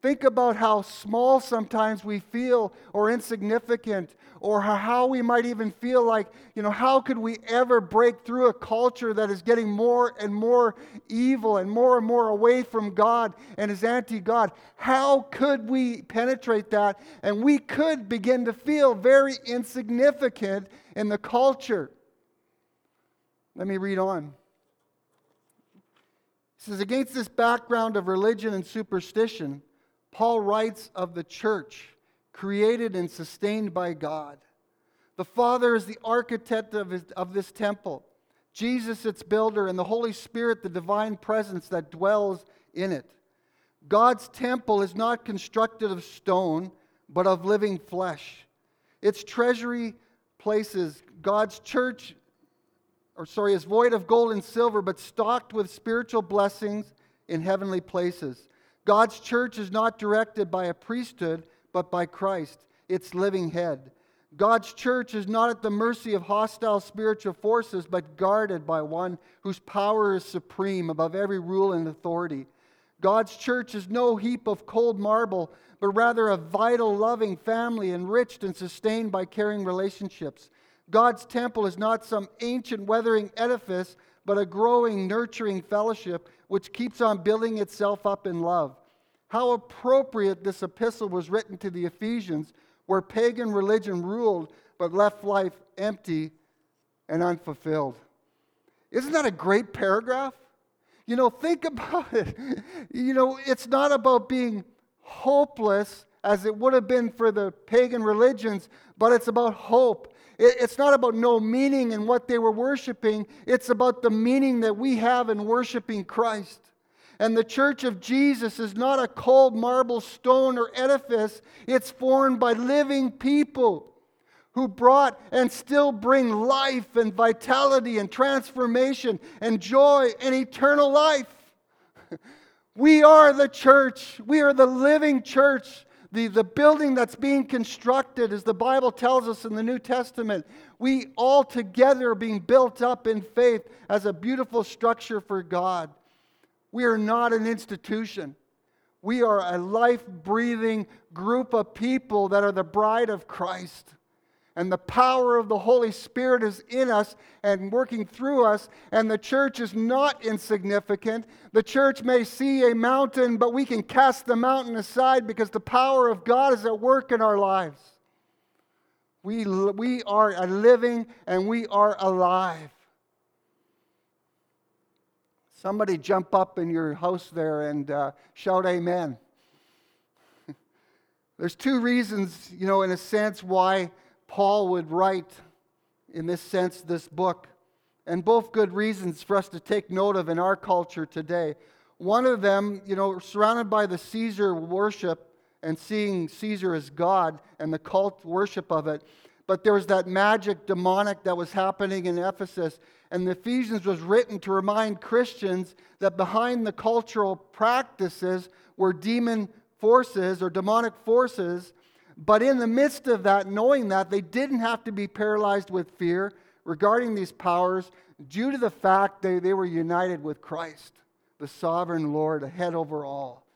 think 0.00 0.24
about 0.24 0.56
how 0.56 0.82
small 0.82 1.40
sometimes 1.40 2.04
we 2.04 2.20
feel 2.20 2.72
or 2.92 3.10
insignificant 3.10 4.14
or 4.40 4.60
how 4.60 5.06
we 5.06 5.20
might 5.20 5.46
even 5.46 5.70
feel 5.72 6.04
like, 6.04 6.28
you 6.54 6.62
know, 6.62 6.70
how 6.70 7.00
could 7.00 7.18
we 7.18 7.38
ever 7.48 7.80
break 7.80 8.24
through 8.24 8.48
a 8.48 8.54
culture 8.54 9.12
that 9.12 9.30
is 9.30 9.42
getting 9.42 9.68
more 9.68 10.14
and 10.20 10.32
more 10.32 10.76
evil 11.08 11.56
and 11.56 11.68
more 11.68 11.98
and 11.98 12.06
more 12.06 12.28
away 12.28 12.62
from 12.62 12.94
God 12.94 13.34
and 13.56 13.70
is 13.70 13.82
anti 13.82 14.20
God? 14.20 14.52
How 14.76 15.22
could 15.22 15.68
we 15.68 16.02
penetrate 16.02 16.70
that? 16.70 17.00
And 17.22 17.42
we 17.42 17.58
could 17.58 18.08
begin 18.08 18.44
to 18.44 18.52
feel 18.52 18.94
very 18.94 19.34
insignificant 19.44 20.68
in 20.94 21.08
the 21.08 21.18
culture. 21.18 21.90
Let 23.56 23.66
me 23.66 23.76
read 23.76 23.98
on. 23.98 24.34
He 26.58 26.70
says, 26.70 26.80
Against 26.80 27.12
this 27.12 27.28
background 27.28 27.96
of 27.96 28.06
religion 28.06 28.54
and 28.54 28.64
superstition, 28.64 29.62
Paul 30.10 30.40
writes 30.40 30.90
of 30.94 31.14
the 31.14 31.24
church 31.24 31.88
created 32.32 32.94
and 32.94 33.10
sustained 33.10 33.74
by 33.74 33.94
God. 33.94 34.38
The 35.16 35.24
Father 35.24 35.74
is 35.74 35.86
the 35.86 35.98
architect 36.04 36.74
of, 36.74 36.90
his, 36.90 37.02
of 37.16 37.32
this 37.34 37.50
temple, 37.50 38.04
Jesus, 38.52 39.04
its 39.04 39.22
builder, 39.22 39.66
and 39.66 39.78
the 39.78 39.84
Holy 39.84 40.12
Spirit, 40.12 40.62
the 40.62 40.68
divine 40.68 41.16
presence 41.16 41.68
that 41.68 41.90
dwells 41.90 42.44
in 42.74 42.92
it. 42.92 43.10
God's 43.88 44.28
temple 44.28 44.82
is 44.82 44.94
not 44.94 45.24
constructed 45.24 45.90
of 45.90 46.04
stone, 46.04 46.70
but 47.08 47.26
of 47.26 47.44
living 47.44 47.78
flesh. 47.78 48.46
Its 49.02 49.24
treasury 49.24 49.94
places 50.38 51.02
God's 51.22 51.58
church 51.60 52.14
or 53.18 53.26
sorry, 53.26 53.52
is 53.52 53.64
void 53.64 53.92
of 53.92 54.06
gold 54.06 54.30
and 54.30 54.42
silver, 54.42 54.80
but 54.80 54.98
stocked 55.00 55.52
with 55.52 55.68
spiritual 55.68 56.22
blessings 56.22 56.94
in 57.26 57.42
heavenly 57.42 57.80
places. 57.80 58.48
God's 58.88 59.20
church 59.20 59.58
is 59.58 59.70
not 59.70 59.98
directed 59.98 60.50
by 60.50 60.64
a 60.64 60.72
priesthood, 60.72 61.42
but 61.74 61.90
by 61.90 62.06
Christ, 62.06 62.64
its 62.88 63.14
living 63.14 63.50
head. 63.50 63.90
God's 64.34 64.72
church 64.72 65.14
is 65.14 65.28
not 65.28 65.50
at 65.50 65.60
the 65.60 65.68
mercy 65.68 66.14
of 66.14 66.22
hostile 66.22 66.80
spiritual 66.80 67.34
forces, 67.34 67.86
but 67.86 68.16
guarded 68.16 68.66
by 68.66 68.80
one 68.80 69.18
whose 69.42 69.58
power 69.58 70.14
is 70.14 70.24
supreme 70.24 70.88
above 70.88 71.14
every 71.14 71.38
rule 71.38 71.74
and 71.74 71.86
authority. 71.86 72.46
God's 73.02 73.36
church 73.36 73.74
is 73.74 73.90
no 73.90 74.16
heap 74.16 74.46
of 74.46 74.64
cold 74.64 74.98
marble, 74.98 75.52
but 75.80 75.88
rather 75.88 76.28
a 76.28 76.38
vital, 76.38 76.96
loving 76.96 77.36
family 77.36 77.90
enriched 77.90 78.42
and 78.42 78.56
sustained 78.56 79.12
by 79.12 79.26
caring 79.26 79.66
relationships. 79.66 80.48
God's 80.88 81.26
temple 81.26 81.66
is 81.66 81.76
not 81.76 82.06
some 82.06 82.26
ancient 82.40 82.84
weathering 82.84 83.32
edifice, 83.36 83.96
but 84.28 84.36
a 84.36 84.44
growing, 84.44 85.08
nurturing 85.08 85.62
fellowship 85.62 86.28
which 86.48 86.70
keeps 86.74 87.00
on 87.00 87.22
building 87.22 87.56
itself 87.56 88.04
up 88.04 88.26
in 88.26 88.42
love. 88.42 88.76
How 89.28 89.52
appropriate 89.52 90.44
this 90.44 90.62
epistle 90.62 91.08
was 91.08 91.30
written 91.30 91.56
to 91.56 91.70
the 91.70 91.86
Ephesians, 91.86 92.52
where 92.84 93.00
pagan 93.00 93.50
religion 93.50 94.02
ruled 94.02 94.52
but 94.78 94.92
left 94.92 95.24
life 95.24 95.54
empty 95.78 96.30
and 97.08 97.22
unfulfilled. 97.22 97.94
Isn't 98.90 99.12
that 99.12 99.24
a 99.24 99.30
great 99.30 99.72
paragraph? 99.72 100.34
You 101.06 101.16
know, 101.16 101.30
think 101.30 101.64
about 101.72 102.12
it. 102.12 102.36
You 102.92 103.14
know, 103.14 103.38
it's 103.46 103.66
not 103.66 103.92
about 103.92 104.28
being 104.28 104.62
hopeless 105.00 106.04
as 106.22 106.44
it 106.44 106.54
would 106.54 106.74
have 106.74 106.86
been 106.86 107.10
for 107.10 107.32
the 107.32 107.50
pagan 107.50 108.02
religions, 108.02 108.68
but 108.98 109.10
it's 109.10 109.28
about 109.28 109.54
hope. 109.54 110.07
It's 110.38 110.78
not 110.78 110.94
about 110.94 111.14
no 111.16 111.40
meaning 111.40 111.90
in 111.90 112.06
what 112.06 112.28
they 112.28 112.38
were 112.38 112.52
worshiping, 112.52 113.26
it's 113.46 113.70
about 113.70 114.02
the 114.02 114.10
meaning 114.10 114.60
that 114.60 114.76
we 114.76 114.96
have 114.96 115.30
in 115.30 115.44
worshiping 115.44 116.04
Christ. 116.04 116.60
And 117.18 117.36
the 117.36 117.42
church 117.42 117.82
of 117.82 117.98
Jesus 117.98 118.60
is 118.60 118.76
not 118.76 119.02
a 119.02 119.08
cold 119.08 119.56
marble 119.56 120.00
stone 120.00 120.56
or 120.56 120.70
edifice, 120.74 121.42
it's 121.66 121.90
formed 121.90 122.38
by 122.38 122.52
living 122.52 123.10
people 123.10 123.92
who 124.52 124.68
brought 124.68 125.20
and 125.32 125.50
still 125.50 125.90
bring 125.90 126.30
life 126.30 126.94
and 126.94 127.12
vitality 127.12 127.98
and 127.98 128.10
transformation 128.10 129.18
and 129.40 129.60
joy 129.60 130.10
and 130.20 130.34
eternal 130.34 130.90
life. 130.90 131.26
We 132.78 133.02
are 133.02 133.32
the 133.32 133.48
church. 133.48 134.20
We 134.24 134.40
are 134.40 134.52
the 134.52 134.64
living 134.64 135.22
church 135.24 135.84
the, 136.10 136.28
the 136.28 136.44
building 136.44 136.94
that's 136.94 137.14
being 137.14 137.44
constructed, 137.44 138.32
as 138.32 138.42
the 138.42 138.54
Bible 138.54 138.90
tells 138.90 139.28
us 139.28 139.44
in 139.44 139.54
the 139.54 139.62
New 139.62 139.78
Testament, 139.78 140.46
we 140.78 141.08
all 141.16 141.44
together 141.44 142.10
are 142.10 142.14
being 142.14 142.40
built 142.40 142.80
up 142.80 143.06
in 143.06 143.20
faith 143.20 143.62
as 143.88 144.06
a 144.06 144.12
beautiful 144.12 144.64
structure 144.64 145.20
for 145.20 145.42
God. 145.42 145.90
We 146.72 146.84
are 146.84 146.98
not 146.98 147.32
an 147.32 147.46
institution. 147.46 148.36
We 149.02 149.22
are 149.22 149.54
a 149.54 149.58
life 149.58 150.06
breathing 150.06 150.86
group 151.12 151.52
of 151.54 151.74
people 151.74 152.28
that 152.28 152.42
are 152.42 152.52
the 152.52 152.64
bride 152.64 153.10
of 153.10 153.28
Christ 153.28 153.94
and 154.58 154.72
the 154.72 154.76
power 154.76 155.36
of 155.36 155.48
the 155.48 155.56
Holy 155.56 155.92
Spirit 155.92 156.42
is 156.42 156.64
in 156.68 156.90
us 156.90 157.14
and 157.44 157.70
working 157.70 158.04
through 158.04 158.44
us, 158.44 158.68
and 158.90 159.08
the 159.08 159.16
church 159.16 159.60
is 159.60 159.72
not 159.72 160.26
insignificant. 160.26 161.26
The 161.52 161.62
church 161.62 162.02
may 162.02 162.24
see 162.24 162.68
a 162.68 162.74
mountain, 162.74 163.36
but 163.36 163.54
we 163.54 163.64
can 163.64 163.84
cast 163.84 164.26
the 164.26 164.34
mountain 164.34 164.74
aside 164.74 165.28
because 165.28 165.50
the 165.50 165.60
power 165.60 166.08
of 166.08 166.24
God 166.24 166.54
is 166.54 166.66
at 166.66 166.80
work 166.80 167.12
in 167.12 167.22
our 167.22 167.38
lives. 167.38 167.80
We, 169.22 169.44
we 169.44 170.02
are 170.02 170.44
living 170.48 171.06
and 171.28 171.46
we 171.46 171.68
are 171.68 171.96
alive. 172.00 172.70
Somebody 175.54 175.98
jump 175.98 176.34
up 176.34 176.58
in 176.58 176.68
your 176.68 176.94
house 176.94 177.30
there 177.32 177.70
and 177.70 177.88
uh, 177.92 178.10
shout 178.34 178.66
amen. 178.66 179.18
There's 181.38 181.54
two 181.54 181.78
reasons, 181.78 182.50
you 182.58 182.66
know, 182.66 182.82
in 182.82 182.90
a 182.90 182.96
sense, 182.96 183.40
why 183.44 183.92
Paul 184.28 184.68
would 184.68 184.92
write, 184.92 185.32
in 186.12 186.26
this 186.26 186.40
sense, 186.40 186.82
this 186.82 187.08
book. 187.08 187.48
And 188.06 188.24
both 188.24 188.52
good 188.52 188.72
reasons 188.72 189.22
for 189.22 189.36
us 189.36 189.48
to 189.48 189.60
take 189.60 189.90
note 189.90 190.16
of 190.16 190.28
in 190.28 190.38
our 190.38 190.56
culture 190.56 191.04
today. 191.04 191.56
One 191.98 192.26
of 192.26 192.40
them, 192.40 192.80
you 192.86 192.94
know, 192.94 193.18
surrounded 193.18 193.68
by 193.68 193.86
the 193.86 193.98
Caesar 193.98 194.54
worship 194.54 195.28
and 195.62 195.76
seeing 195.76 196.28
Caesar 196.28 196.74
as 196.74 196.90
God 196.90 197.40
and 197.58 197.72
the 197.72 197.78
cult 197.78 198.24
worship 198.24 198.70
of 198.70 198.86
it. 198.86 199.02
But 199.46 199.64
there 199.64 199.72
was 199.72 199.86
that 199.86 200.06
magic 200.06 200.66
demonic 200.66 201.24
that 201.24 201.36
was 201.36 201.52
happening 201.52 202.06
in 202.06 202.18
Ephesus. 202.18 202.78
And 203.10 203.26
the 203.26 203.32
Ephesians 203.32 203.84
was 203.84 204.00
written 204.00 204.38
to 204.40 204.52
remind 204.52 205.00
Christians 205.00 205.74
that 205.98 206.16
behind 206.16 206.66
the 206.66 206.72
cultural 206.72 207.34
practices 207.34 208.48
were 208.76 208.92
demon 208.92 209.48
forces 209.78 210.42
or 210.42 210.50
demonic 210.50 210.92
forces 211.04 211.72
but 212.18 212.42
in 212.42 212.58
the 212.58 212.66
midst 212.66 213.06
of 213.06 213.22
that, 213.22 213.46
knowing 213.46 213.88
that, 213.88 214.10
they 214.10 214.20
didn't 214.20 214.58
have 214.58 214.82
to 214.84 214.92
be 214.92 215.06
paralyzed 215.06 215.70
with 215.70 215.92
fear 215.92 216.32
regarding 216.64 217.14
these 217.14 217.30
powers 217.30 217.92
due 218.28 218.50
to 218.50 218.58
the 218.58 218.70
fact 218.70 219.22
they, 219.22 219.38
they 219.38 219.54
were 219.54 219.64
united 219.64 220.22
with 220.22 220.40
Christ, 220.40 220.94
the 221.38 221.46
sovereign 221.46 222.12
Lord, 222.12 222.42
ahead 222.42 222.74
over 222.74 223.04
all. 223.04 223.46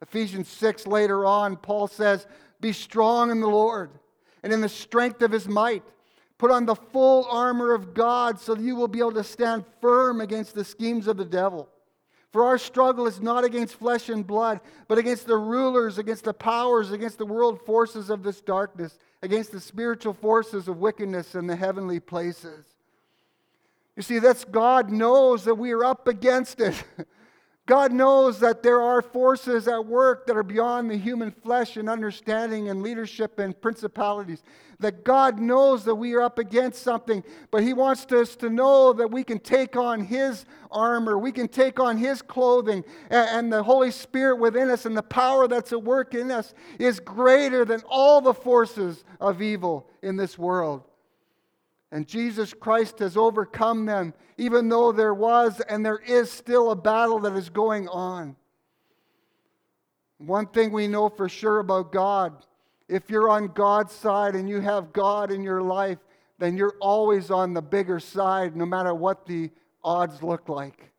Ephesians 0.00 0.48
6, 0.48 0.86
later 0.86 1.26
on, 1.26 1.56
Paul 1.56 1.88
says, 1.88 2.26
Be 2.60 2.72
strong 2.72 3.32
in 3.32 3.40
the 3.40 3.48
Lord 3.48 3.90
and 4.44 4.52
in 4.52 4.60
the 4.60 4.68
strength 4.68 5.20
of 5.22 5.32
his 5.32 5.48
might. 5.48 5.82
Put 6.38 6.52
on 6.52 6.66
the 6.66 6.74
full 6.76 7.26
armor 7.28 7.74
of 7.74 7.94
God 7.94 8.38
so 8.38 8.54
that 8.54 8.62
you 8.62 8.76
will 8.76 8.88
be 8.88 8.98
able 9.00 9.12
to 9.12 9.24
stand 9.24 9.64
firm 9.80 10.20
against 10.20 10.54
the 10.54 10.64
schemes 10.64 11.08
of 11.08 11.16
the 11.16 11.24
devil. 11.24 11.68
For 12.34 12.44
our 12.44 12.58
struggle 12.58 13.06
is 13.06 13.20
not 13.20 13.44
against 13.44 13.76
flesh 13.76 14.08
and 14.08 14.26
blood, 14.26 14.58
but 14.88 14.98
against 14.98 15.28
the 15.28 15.36
rulers, 15.36 15.98
against 15.98 16.24
the 16.24 16.34
powers, 16.34 16.90
against 16.90 17.16
the 17.16 17.24
world 17.24 17.64
forces 17.64 18.10
of 18.10 18.24
this 18.24 18.40
darkness, 18.40 18.98
against 19.22 19.52
the 19.52 19.60
spiritual 19.60 20.14
forces 20.14 20.66
of 20.66 20.78
wickedness 20.78 21.36
in 21.36 21.46
the 21.46 21.54
heavenly 21.54 22.00
places. 22.00 22.66
You 23.94 24.02
see, 24.02 24.18
that's 24.18 24.44
God 24.44 24.90
knows 24.90 25.44
that 25.44 25.54
we 25.54 25.70
are 25.70 25.84
up 25.84 26.08
against 26.08 26.58
it. 26.58 26.82
God 27.66 27.92
knows 27.92 28.40
that 28.40 28.62
there 28.62 28.82
are 28.82 29.00
forces 29.00 29.66
at 29.68 29.86
work 29.86 30.26
that 30.26 30.36
are 30.36 30.42
beyond 30.42 30.90
the 30.90 30.98
human 30.98 31.30
flesh 31.30 31.78
and 31.78 31.88
understanding 31.88 32.68
and 32.68 32.82
leadership 32.82 33.38
and 33.38 33.58
principalities. 33.58 34.42
That 34.80 35.02
God 35.02 35.38
knows 35.38 35.84
that 35.84 35.94
we 35.94 36.12
are 36.12 36.20
up 36.20 36.38
against 36.38 36.82
something, 36.82 37.24
but 37.50 37.62
He 37.62 37.72
wants 37.72 38.04
us 38.12 38.36
to 38.36 38.50
know 38.50 38.92
that 38.92 39.10
we 39.10 39.24
can 39.24 39.38
take 39.38 39.76
on 39.76 40.04
His 40.04 40.44
armor, 40.70 41.18
we 41.18 41.32
can 41.32 41.48
take 41.48 41.80
on 41.80 41.96
His 41.96 42.20
clothing, 42.20 42.84
and 43.08 43.50
the 43.50 43.62
Holy 43.62 43.90
Spirit 43.90 44.36
within 44.36 44.68
us 44.68 44.84
and 44.84 44.94
the 44.94 45.02
power 45.02 45.48
that's 45.48 45.72
at 45.72 45.82
work 45.82 46.14
in 46.14 46.30
us 46.30 46.52
is 46.78 47.00
greater 47.00 47.64
than 47.64 47.82
all 47.88 48.20
the 48.20 48.34
forces 48.34 49.04
of 49.20 49.40
evil 49.40 49.88
in 50.02 50.16
this 50.16 50.36
world. 50.36 50.82
And 51.94 52.08
Jesus 52.08 52.52
Christ 52.52 52.98
has 52.98 53.16
overcome 53.16 53.86
them, 53.86 54.14
even 54.36 54.68
though 54.68 54.90
there 54.90 55.14
was 55.14 55.60
and 55.60 55.86
there 55.86 56.00
is 56.04 56.28
still 56.28 56.72
a 56.72 56.76
battle 56.76 57.20
that 57.20 57.34
is 57.34 57.48
going 57.48 57.86
on. 57.86 58.34
One 60.18 60.46
thing 60.46 60.72
we 60.72 60.88
know 60.88 61.08
for 61.08 61.28
sure 61.28 61.60
about 61.60 61.92
God 61.92 62.34
if 62.88 63.08
you're 63.08 63.30
on 63.30 63.46
God's 63.46 63.92
side 63.92 64.34
and 64.34 64.48
you 64.48 64.60
have 64.60 64.92
God 64.92 65.30
in 65.30 65.44
your 65.44 65.62
life, 65.62 65.98
then 66.38 66.56
you're 66.56 66.74
always 66.80 67.30
on 67.30 67.54
the 67.54 67.62
bigger 67.62 68.00
side, 68.00 68.56
no 68.56 68.66
matter 68.66 68.92
what 68.92 69.24
the 69.24 69.50
odds 69.84 70.20
look 70.20 70.48
like. 70.48 70.90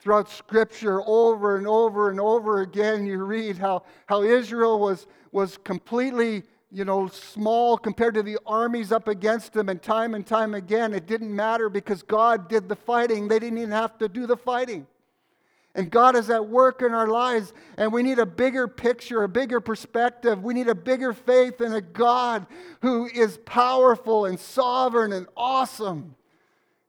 Throughout 0.00 0.30
Scripture, 0.30 1.02
over 1.06 1.58
and 1.58 1.66
over 1.68 2.08
and 2.08 2.18
over 2.18 2.62
again, 2.62 3.04
you 3.04 3.22
read 3.22 3.58
how, 3.58 3.82
how 4.06 4.22
Israel 4.22 4.80
was, 4.80 5.06
was 5.32 5.58
completely 5.58 6.44
you 6.70 6.84
know, 6.84 7.08
small 7.08 7.78
compared 7.78 8.14
to 8.14 8.22
the 8.22 8.38
armies 8.46 8.92
up 8.92 9.08
against 9.08 9.52
them, 9.52 9.68
and 9.68 9.82
time 9.82 10.14
and 10.14 10.26
time 10.26 10.54
again, 10.54 10.92
it 10.92 11.06
didn't 11.06 11.34
matter 11.34 11.68
because 11.68 12.02
God 12.02 12.48
did 12.48 12.68
the 12.68 12.76
fighting. 12.76 13.28
They 13.28 13.38
didn't 13.38 13.58
even 13.58 13.70
have 13.70 13.96
to 13.98 14.08
do 14.08 14.26
the 14.26 14.36
fighting. 14.36 14.86
And 15.74 15.90
God 15.90 16.16
is 16.16 16.28
at 16.28 16.48
work 16.48 16.82
in 16.82 16.92
our 16.92 17.06
lives, 17.06 17.52
and 17.76 17.92
we 17.92 18.02
need 18.02 18.18
a 18.18 18.26
bigger 18.26 18.66
picture, 18.66 19.22
a 19.22 19.28
bigger 19.28 19.60
perspective. 19.60 20.42
We 20.42 20.52
need 20.52 20.68
a 20.68 20.74
bigger 20.74 21.12
faith 21.12 21.60
in 21.60 21.72
a 21.72 21.80
God 21.80 22.46
who 22.82 23.06
is 23.06 23.38
powerful 23.44 24.24
and 24.24 24.40
sovereign 24.40 25.12
and 25.12 25.26
awesome. 25.36 26.16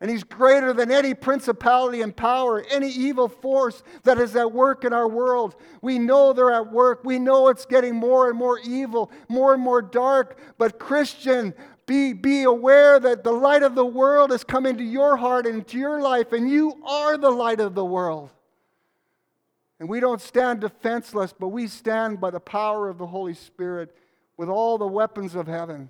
And 0.02 0.10
he's 0.10 0.24
greater 0.24 0.72
than 0.72 0.92
any 0.92 1.14
principality 1.14 2.02
and 2.02 2.16
power, 2.16 2.64
any 2.72 2.90
evil 2.90 3.28
force 3.28 3.84
that 4.04 4.18
is 4.18 4.34
at 4.36 4.54
work 4.54 4.86
in 4.86 4.94
our 4.94 5.10
world. 5.10 5.56
We 5.82 6.00
know 6.00 6.32
they're 6.32 6.54
at 6.54 6.72
work. 6.72 7.02
We 7.04 7.20
know 7.20 7.50
it's 7.50 7.66
getting 7.66 7.96
more 7.96 8.30
and 8.30 8.38
more 8.38 8.60
evil, 8.60 9.12
more 9.28 9.54
and 9.54 9.62
more 9.62 9.82
dark. 9.82 10.40
But, 10.58 10.80
Christian, 10.80 11.54
be, 11.86 12.14
be 12.14 12.44
aware 12.44 12.98
that 12.98 13.26
the 13.26 13.34
light 13.34 13.62
of 13.62 13.76
the 13.76 13.86
world 13.86 14.32
is 14.32 14.46
coming 14.46 14.78
to 14.78 14.84
your 14.84 15.18
heart 15.18 15.46
and 15.46 15.56
into 15.56 15.78
your 15.78 16.00
life, 16.02 16.32
and 16.32 16.50
you 16.50 16.82
are 16.86 17.18
the 17.18 17.32
light 17.32 17.60
of 17.60 17.76
the 17.76 17.84
world. 17.84 18.30
And 19.82 19.90
we 19.90 20.00
don't 20.00 20.22
stand 20.22 20.62
defenseless, 20.62 21.34
but 21.38 21.50
we 21.50 21.68
stand 21.68 22.22
by 22.22 22.30
the 22.30 22.40
power 22.40 22.88
of 22.88 22.98
the 22.98 23.08
Holy 23.08 23.34
Spirit 23.34 23.94
with 24.38 24.48
all 24.48 24.78
the 24.78 24.88
weapons 24.88 25.36
of 25.36 25.48
heaven 25.48 25.90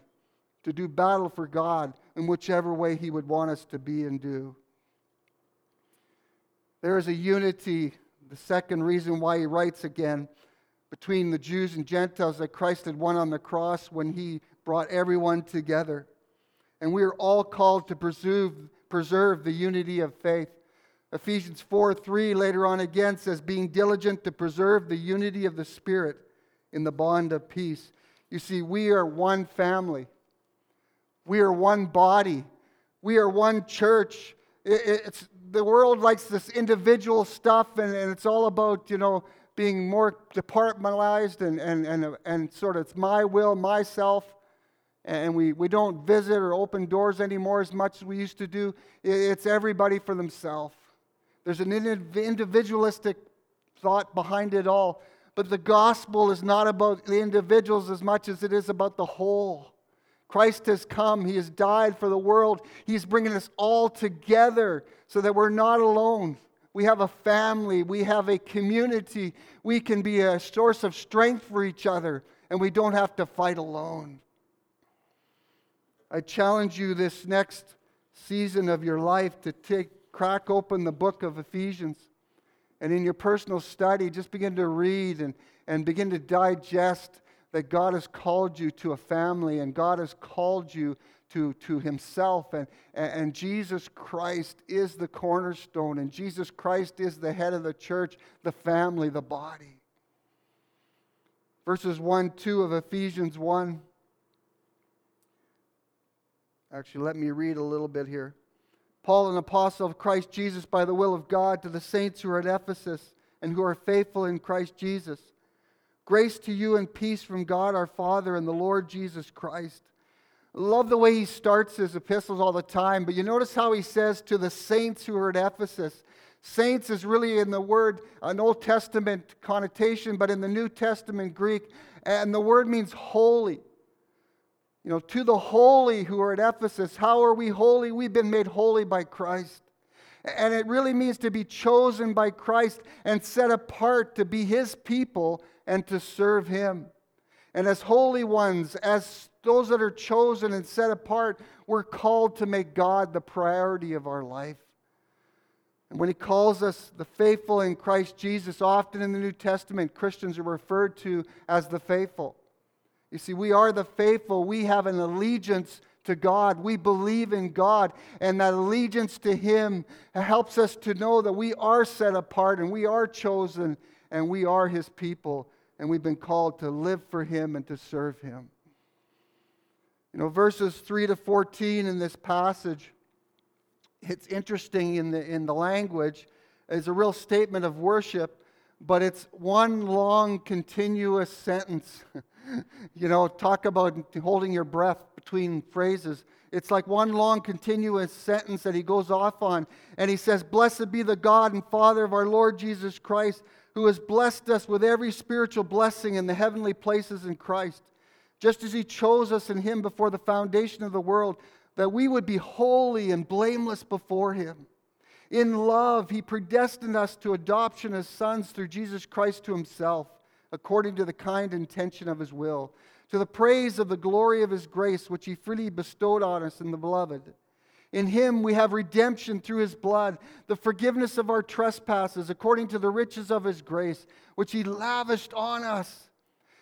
to 0.63 0.73
do 0.73 0.87
battle 0.87 1.29
for 1.29 1.47
God 1.47 1.93
in 2.15 2.27
whichever 2.27 2.73
way 2.73 2.95
He 2.95 3.11
would 3.11 3.27
want 3.27 3.51
us 3.51 3.65
to 3.65 3.79
be 3.79 4.03
and 4.03 4.21
do. 4.21 4.55
There 6.81 6.97
is 6.97 7.07
a 7.07 7.13
unity, 7.13 7.93
the 8.29 8.37
second 8.37 8.83
reason 8.83 9.19
why 9.19 9.39
He 9.39 9.45
writes 9.45 9.83
again, 9.83 10.27
between 10.89 11.29
the 11.29 11.37
Jews 11.37 11.75
and 11.75 11.85
Gentiles 11.85 12.39
that 12.39 12.49
Christ 12.49 12.85
had 12.85 12.95
won 12.95 13.15
on 13.15 13.29
the 13.29 13.39
cross 13.39 13.91
when 13.91 14.13
He 14.13 14.41
brought 14.65 14.89
everyone 14.89 15.43
together. 15.43 16.07
And 16.81 16.93
we 16.93 17.03
are 17.03 17.13
all 17.13 17.43
called 17.43 17.87
to 17.89 17.95
preserve, 17.95 18.53
preserve 18.89 19.43
the 19.43 19.51
unity 19.51 19.99
of 19.99 20.15
faith. 20.15 20.49
Ephesians 21.11 21.61
4 21.61 21.93
3 21.93 22.33
later 22.33 22.65
on 22.65 22.79
again 22.79 23.17
says, 23.17 23.41
being 23.41 23.67
diligent 23.67 24.23
to 24.23 24.31
preserve 24.31 24.87
the 24.87 24.95
unity 24.95 25.45
of 25.45 25.55
the 25.55 25.65
Spirit 25.65 26.17
in 26.71 26.83
the 26.83 26.91
bond 26.91 27.33
of 27.33 27.49
peace. 27.49 27.91
You 28.29 28.39
see, 28.39 28.61
we 28.61 28.89
are 28.89 29.05
one 29.05 29.45
family. 29.45 30.07
We 31.29 31.41
are 31.41 31.53
one 31.53 31.85
body. 31.85 32.43
We 33.03 33.17
are 33.17 33.29
one 33.29 33.67
church. 33.67 34.35
It's, 34.65 35.29
the 35.51 35.63
world 35.63 35.99
likes 35.99 36.23
this 36.23 36.49
individual 36.49 37.23
stuff, 37.23 37.77
and, 37.77 37.93
and 37.93 38.11
it's 38.11 38.25
all 38.25 38.47
about, 38.47 38.89
you 38.89 38.97
know, 38.97 39.23
being 39.55 39.87
more 39.87 40.17
departmentalized 40.33 41.41
and, 41.41 41.59
and, 41.59 41.85
and, 41.85 42.17
and 42.25 42.51
sort 42.51 42.77
of 42.77 42.81
it's 42.81 42.95
my 42.95 43.23
will, 43.23 43.53
myself. 43.53 44.23
And 45.05 45.35
we, 45.35 45.53
we 45.53 45.67
don't 45.67 46.07
visit 46.07 46.35
or 46.35 46.55
open 46.55 46.87
doors 46.87 47.21
anymore 47.21 47.61
as 47.61 47.73
much 47.73 47.97
as 47.97 48.05
we 48.05 48.17
used 48.17 48.39
to 48.39 48.47
do. 48.47 48.73
It's 49.03 49.45
everybody 49.45 49.99
for 49.99 50.15
themselves. 50.15 50.75
There's 51.45 51.59
an 51.59 51.71
individualistic 51.71 53.17
thought 53.83 54.15
behind 54.15 54.55
it 54.55 54.65
all. 54.65 55.03
But 55.35 55.51
the 55.51 55.59
gospel 55.59 56.31
is 56.31 56.41
not 56.41 56.65
about 56.65 57.05
the 57.05 57.19
individuals 57.19 57.91
as 57.91 58.01
much 58.01 58.27
as 58.29 58.41
it 58.41 58.51
is 58.51 58.67
about 58.67 58.97
the 58.97 59.05
whole. 59.05 59.75
Christ 60.29 60.67
has 60.67 60.85
come. 60.85 61.25
He 61.25 61.35
has 61.35 61.49
died 61.49 61.97
for 61.97 62.07
the 62.07 62.17
world. 62.17 62.61
He's 62.85 63.03
bringing 63.03 63.33
us 63.33 63.49
all 63.57 63.89
together 63.89 64.85
so 65.07 65.19
that 65.21 65.35
we're 65.35 65.49
not 65.49 65.81
alone. 65.81 66.37
We 66.71 66.85
have 66.85 67.01
a 67.01 67.07
family. 67.07 67.81
We 67.81 68.03
have 68.03 68.29
a 68.29 68.37
community. 68.37 69.33
We 69.63 69.81
can 69.81 70.03
be 70.03 70.21
a 70.21 70.39
source 70.39 70.83
of 70.83 70.95
strength 70.95 71.45
for 71.45 71.63
each 71.63 71.87
other, 71.87 72.23
and 72.49 72.61
we 72.61 72.69
don't 72.69 72.93
have 72.93 73.15
to 73.15 73.25
fight 73.25 73.57
alone. 73.57 74.19
I 76.11 76.21
challenge 76.21 76.79
you 76.79 76.93
this 76.93 77.25
next 77.25 77.75
season 78.13 78.69
of 78.69 78.83
your 78.83 78.99
life 78.99 79.41
to 79.41 79.51
take, 79.51 80.11
crack 80.11 80.51
open 80.51 80.83
the 80.83 80.91
book 80.91 81.23
of 81.23 81.39
Ephesians. 81.39 81.97
And 82.81 82.93
in 82.93 83.03
your 83.03 83.13
personal 83.13 83.59
study, 83.59 84.11
just 84.11 84.29
begin 84.29 84.55
to 84.57 84.67
read 84.67 85.21
and, 85.21 85.33
and 85.67 85.85
begin 85.85 86.11
to 86.11 86.19
digest 86.19 87.19
that 87.51 87.69
God 87.69 87.93
has 87.93 88.07
called 88.07 88.59
you 88.59 88.71
to 88.71 88.91
a 88.91 88.97
family 88.97 89.59
and 89.59 89.73
God 89.73 89.99
has 89.99 90.15
called 90.19 90.73
you 90.73 90.95
to, 91.31 91.53
to 91.53 91.79
Himself. 91.79 92.53
And, 92.53 92.67
and 92.93 93.33
Jesus 93.33 93.89
Christ 93.93 94.61
is 94.67 94.95
the 94.95 95.07
cornerstone, 95.07 95.99
and 95.99 96.11
Jesus 96.11 96.51
Christ 96.51 96.99
is 96.99 97.17
the 97.17 97.33
head 97.33 97.53
of 97.53 97.63
the 97.63 97.73
church, 97.73 98.17
the 98.43 98.51
family, 98.51 99.09
the 99.09 99.21
body. 99.21 99.77
Verses 101.65 101.99
1 101.99 102.31
2 102.31 102.63
of 102.63 102.73
Ephesians 102.73 103.37
1. 103.37 103.79
Actually, 106.71 107.03
let 107.03 107.15
me 107.15 107.31
read 107.31 107.57
a 107.57 107.63
little 107.63 107.87
bit 107.87 108.07
here. 108.07 108.35
Paul, 109.01 109.31
an 109.31 109.37
apostle 109.37 109.87
of 109.87 109.97
Christ 109.97 110.31
Jesus 110.31 110.65
by 110.65 110.85
the 110.85 110.93
will 110.93 111.15
of 111.15 111.27
God, 111.27 111.63
to 111.63 111.69
the 111.69 111.81
saints 111.81 112.21
who 112.21 112.29
are 112.29 112.39
at 112.39 112.45
Ephesus 112.45 113.13
and 113.41 113.53
who 113.53 113.63
are 113.63 113.73
faithful 113.73 114.25
in 114.25 114.37
Christ 114.37 114.77
Jesus 114.77 115.19
Grace 116.09 116.39
to 116.39 116.51
you 116.51 116.75
and 116.75 116.91
peace 116.91 117.21
from 117.21 117.43
God 117.43 117.75
our 117.75 117.85
Father 117.85 118.35
and 118.35 118.47
the 118.47 118.51
Lord 118.51 118.89
Jesus 118.89 119.29
Christ. 119.29 119.83
Love 120.55 120.89
the 120.89 120.97
way 120.97 121.13
he 121.13 121.25
starts 121.25 121.75
his 121.75 121.95
epistles 121.95 122.41
all 122.41 122.51
the 122.51 122.63
time, 122.63 123.05
but 123.05 123.13
you 123.13 123.21
notice 123.21 123.53
how 123.53 123.73
he 123.73 123.83
says 123.83 124.19
to 124.21 124.35
the 124.39 124.49
saints 124.49 125.05
who 125.05 125.15
are 125.15 125.29
at 125.29 125.35
Ephesus. 125.35 126.01
Saints 126.41 126.89
is 126.89 127.05
really 127.05 127.37
in 127.37 127.51
the 127.51 127.61
word 127.61 128.01
an 128.23 128.39
Old 128.39 128.59
Testament 128.59 129.35
connotation, 129.41 130.17
but 130.17 130.31
in 130.31 130.41
the 130.41 130.47
New 130.47 130.67
Testament 130.67 131.35
Greek, 131.35 131.69
and 132.01 132.33
the 132.33 132.41
word 132.41 132.67
means 132.67 132.91
holy. 132.91 133.59
You 134.83 134.89
know, 134.89 134.99
to 134.99 135.23
the 135.23 135.37
holy 135.37 136.05
who 136.05 136.19
are 136.21 136.33
at 136.33 136.39
Ephesus, 136.39 136.95
how 136.95 137.23
are 137.23 137.35
we 137.35 137.49
holy? 137.49 137.91
We've 137.91 138.11
been 138.11 138.31
made 138.31 138.47
holy 138.47 138.83
by 138.83 139.03
Christ. 139.03 139.61
And 140.35 140.55
it 140.55 140.65
really 140.65 140.93
means 140.93 141.19
to 141.19 141.29
be 141.29 141.43
chosen 141.43 142.13
by 142.13 142.31
Christ 142.31 142.81
and 143.05 143.23
set 143.23 143.51
apart 143.51 144.15
to 144.15 144.25
be 144.25 144.43
his 144.43 144.73
people 144.73 145.43
and 145.69 145.85
to 145.87 145.99
serve 145.99 146.47
Him. 146.47 146.87
And 147.53 147.67
as 147.67 147.83
holy 147.83 148.23
ones, 148.23 148.75
as 148.77 149.29
those 149.43 149.69
that 149.69 149.81
are 149.81 149.91
chosen 149.91 150.51
and 150.51 150.65
set 150.65 150.91
apart, 150.91 151.39
we're 151.67 151.83
called 151.83 152.37
to 152.37 152.47
make 152.47 152.73
God 152.73 153.13
the 153.13 153.21
priority 153.21 153.93
of 153.93 154.07
our 154.07 154.23
life. 154.23 154.57
And 155.89 155.99
when 155.99 156.09
He 156.09 156.15
calls 156.15 156.63
us 156.63 156.91
the 156.97 157.05
faithful 157.05 157.61
in 157.61 157.75
Christ 157.75 158.17
Jesus, 158.17 158.61
often 158.61 159.01
in 159.01 159.11
the 159.11 159.19
New 159.19 159.31
Testament, 159.31 159.93
Christians 159.93 160.39
are 160.39 160.43
referred 160.43 160.97
to 160.97 161.23
as 161.47 161.67
the 161.67 161.79
faithful. 161.79 162.35
You 163.11 163.19
see, 163.19 163.33
we 163.33 163.51
are 163.51 163.71
the 163.71 163.85
faithful. 163.85 164.43
We 164.45 164.65
have 164.65 164.87
an 164.87 164.99
allegiance 164.99 165.81
to 166.05 166.15
God. 166.15 166.63
We 166.63 166.77
believe 166.77 167.31
in 167.31 167.51
God, 167.51 167.93
and 168.19 168.41
that 168.41 168.53
allegiance 168.55 169.19
to 169.19 169.35
Him 169.35 169.85
helps 170.15 170.57
us 170.57 170.75
to 170.77 170.95
know 170.95 171.21
that 171.21 171.33
we 171.33 171.53
are 171.55 171.85
set 171.85 172.15
apart 172.15 172.57
and 172.57 172.71
we 172.71 172.87
are 172.87 173.05
chosen 173.05 173.77
and 174.09 174.27
we 174.29 174.45
are 174.45 174.67
His 174.67 174.89
people 174.89 175.47
and 175.79 175.89
we've 175.89 176.03
been 176.03 176.15
called 176.15 176.59
to 176.59 176.69
live 176.69 177.01
for 177.09 177.23
Him 177.23 177.55
and 177.55 177.65
to 177.67 177.77
serve 177.77 178.19
Him. 178.19 178.49
You 180.13 180.19
know, 180.19 180.29
verses 180.29 180.77
3 180.77 181.07
to 181.07 181.15
14 181.15 181.85
in 181.85 181.99
this 181.99 182.15
passage, 182.15 182.91
it's 184.01 184.27
interesting 184.27 184.95
in 184.95 185.11
the, 185.11 185.25
in 185.25 185.45
the 185.45 185.53
language. 185.53 186.27
It's 186.67 186.87
a 186.87 186.91
real 186.91 187.13
statement 187.13 187.63
of 187.63 187.77
worship, 187.77 188.43
but 188.81 189.01
it's 189.01 189.27
one 189.31 189.85
long, 189.85 190.39
continuous 190.39 191.31
sentence. 191.31 192.03
you 192.95 193.07
know, 193.07 193.27
talk 193.27 193.65
about 193.65 194.15
holding 194.21 194.51
your 194.51 194.63
breath 194.63 195.05
between 195.15 195.61
phrases. 195.61 196.25
It's 196.51 196.71
like 196.71 196.87
one 196.87 197.13
long 197.13 197.41
continuous 197.41 198.11
sentence 198.11 198.63
that 198.63 198.73
he 198.73 198.81
goes 198.81 199.11
off 199.11 199.41
on. 199.43 199.67
And 199.97 200.09
he 200.09 200.17
says, 200.17 200.43
Blessed 200.43 200.91
be 200.91 201.03
the 201.03 201.15
God 201.15 201.53
and 201.53 201.63
Father 201.65 202.03
of 202.03 202.13
our 202.13 202.25
Lord 202.25 202.57
Jesus 202.57 202.97
Christ, 202.97 203.43
who 203.75 203.87
has 203.87 203.99
blessed 203.99 204.49
us 204.49 204.67
with 204.67 204.83
every 204.83 205.11
spiritual 205.11 205.63
blessing 205.63 206.15
in 206.15 206.27
the 206.27 206.33
heavenly 206.33 206.73
places 206.73 207.25
in 207.25 207.35
Christ, 207.35 207.83
just 208.39 208.63
as 208.63 208.73
he 208.73 208.83
chose 208.83 209.31
us 209.31 209.49
in 209.49 209.59
him 209.59 209.81
before 209.81 210.09
the 210.09 210.17
foundation 210.17 210.83
of 210.83 210.91
the 210.91 211.01
world, 211.01 211.37
that 211.75 211.89
we 211.89 212.07
would 212.07 212.25
be 212.25 212.37
holy 212.37 213.11
and 213.11 213.27
blameless 213.27 213.83
before 213.83 214.33
him. 214.33 214.65
In 215.31 215.55
love, 215.55 216.09
he 216.09 216.21
predestined 216.21 216.97
us 216.97 217.15
to 217.17 217.33
adoption 217.33 217.93
as 217.93 218.07
sons 218.07 218.51
through 218.51 218.69
Jesus 218.69 219.05
Christ 219.05 219.43
to 219.45 219.53
himself, 219.53 220.07
according 220.51 220.95
to 220.95 221.05
the 221.05 221.13
kind 221.13 221.53
intention 221.53 222.09
of 222.09 222.19
his 222.19 222.33
will, 222.33 222.73
to 223.11 223.19
the 223.19 223.25
praise 223.25 223.79
of 223.79 223.89
the 223.89 223.97
glory 223.97 224.41
of 224.43 224.49
his 224.49 224.67
grace, 224.67 225.09
which 225.09 225.25
he 225.25 225.35
freely 225.35 225.69
bestowed 225.69 226.23
on 226.23 226.43
us 226.43 226.61
in 226.61 226.71
the 226.71 226.77
beloved. 226.77 227.21
In 227.91 228.07
him 228.07 228.43
we 228.43 228.53
have 228.53 228.71
redemption 228.71 229.41
through 229.41 229.59
his 229.59 229.75
blood, 229.75 230.17
the 230.47 230.55
forgiveness 230.55 231.17
of 231.17 231.29
our 231.29 231.41
trespasses, 231.41 232.29
according 232.29 232.67
to 232.69 232.79
the 232.79 232.89
riches 232.89 233.31
of 233.31 233.43
his 233.43 233.61
grace, 233.61 234.05
which 234.35 234.51
he 234.51 234.63
lavished 234.63 235.33
on 235.33 235.63
us. 235.63 236.09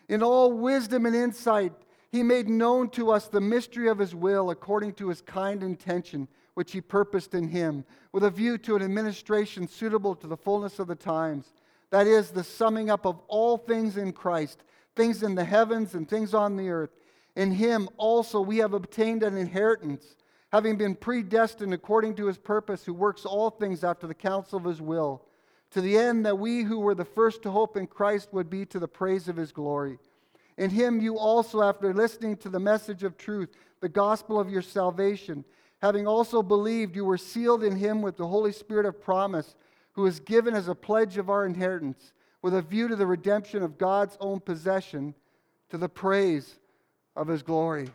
In 0.07 0.23
all 0.23 0.53
wisdom 0.53 1.05
and 1.05 1.15
insight, 1.15 1.73
he 2.09 2.23
made 2.23 2.47
known 2.47 2.89
to 2.91 3.11
us 3.11 3.27
the 3.27 3.41
mystery 3.41 3.89
of 3.89 3.99
his 3.99 4.15
will, 4.15 4.49
according 4.49 4.93
to 4.93 5.09
his 5.09 5.21
kind 5.21 5.61
intention 5.61 6.29
which 6.53 6.71
he 6.71 6.81
purposed 6.81 7.35
in 7.35 7.49
him, 7.49 7.85
with 8.11 8.23
a 8.23 8.31
view 8.31 8.57
to 8.57 8.75
an 8.75 8.81
administration 8.81 9.67
suitable 9.67 10.15
to 10.15 10.25
the 10.25 10.37
fullness 10.37 10.79
of 10.79 10.87
the 10.87 10.95
times. 10.95 11.53
That 11.91 12.07
is, 12.07 12.31
the 12.31 12.43
summing 12.43 12.89
up 12.89 13.05
of 13.05 13.19
all 13.27 13.57
things 13.57 13.97
in 13.97 14.11
Christ, 14.13 14.63
things 14.95 15.23
in 15.23 15.35
the 15.35 15.43
heavens 15.43 15.93
and 15.93 16.09
things 16.09 16.33
on 16.33 16.55
the 16.55 16.69
earth. 16.69 16.89
In 17.35 17.51
him 17.51 17.87
also 17.97 18.41
we 18.41 18.57
have 18.57 18.73
obtained 18.73 19.21
an 19.21 19.37
inheritance, 19.37 20.15
having 20.51 20.77
been 20.77 20.95
predestined 20.95 21.73
according 21.73 22.15
to 22.15 22.27
his 22.27 22.37
purpose, 22.37 22.85
who 22.85 22.93
works 22.93 23.25
all 23.25 23.49
things 23.49 23.83
after 23.83 24.07
the 24.07 24.13
counsel 24.13 24.57
of 24.57 24.65
his 24.65 24.81
will, 24.81 25.23
to 25.71 25.81
the 25.81 25.97
end 25.97 26.25
that 26.25 26.39
we 26.39 26.63
who 26.63 26.79
were 26.79 26.95
the 26.95 27.03
first 27.03 27.43
to 27.43 27.51
hope 27.51 27.75
in 27.75 27.87
Christ 27.87 28.29
would 28.31 28.49
be 28.49 28.65
to 28.67 28.79
the 28.79 28.87
praise 28.87 29.27
of 29.27 29.35
his 29.35 29.51
glory. 29.51 29.99
In 30.57 30.69
him 30.69 31.01
you 31.01 31.17
also, 31.17 31.61
after 31.61 31.93
listening 31.93 32.37
to 32.37 32.49
the 32.49 32.59
message 32.59 33.03
of 33.03 33.17
truth, 33.17 33.49
the 33.81 33.89
gospel 33.89 34.39
of 34.39 34.49
your 34.49 34.61
salvation, 34.61 35.43
having 35.81 36.07
also 36.07 36.41
believed, 36.41 36.95
you 36.95 37.05
were 37.05 37.17
sealed 37.17 37.63
in 37.63 37.75
him 37.75 38.01
with 38.01 38.17
the 38.17 38.27
Holy 38.27 38.51
Spirit 38.51 38.85
of 38.85 39.01
promise, 39.01 39.55
who 39.91 40.05
is 40.05 40.19
given 40.19 40.55
as 40.55 40.67
a 40.67 40.75
pledge 40.75 41.17
of 41.17 41.29
our 41.29 41.45
inheritance, 41.45 42.13
with 42.41 42.55
a 42.55 42.61
view 42.61 42.87
to 42.87 42.95
the 42.95 43.05
redemption 43.05 43.61
of 43.61 43.77
God's 43.77 44.17
own 44.19 44.39
possession, 44.39 45.13
to 45.69 45.77
the 45.77 45.89
praise 45.89 46.57
of 47.15 47.27
his 47.27 47.43
glory. 47.43 47.89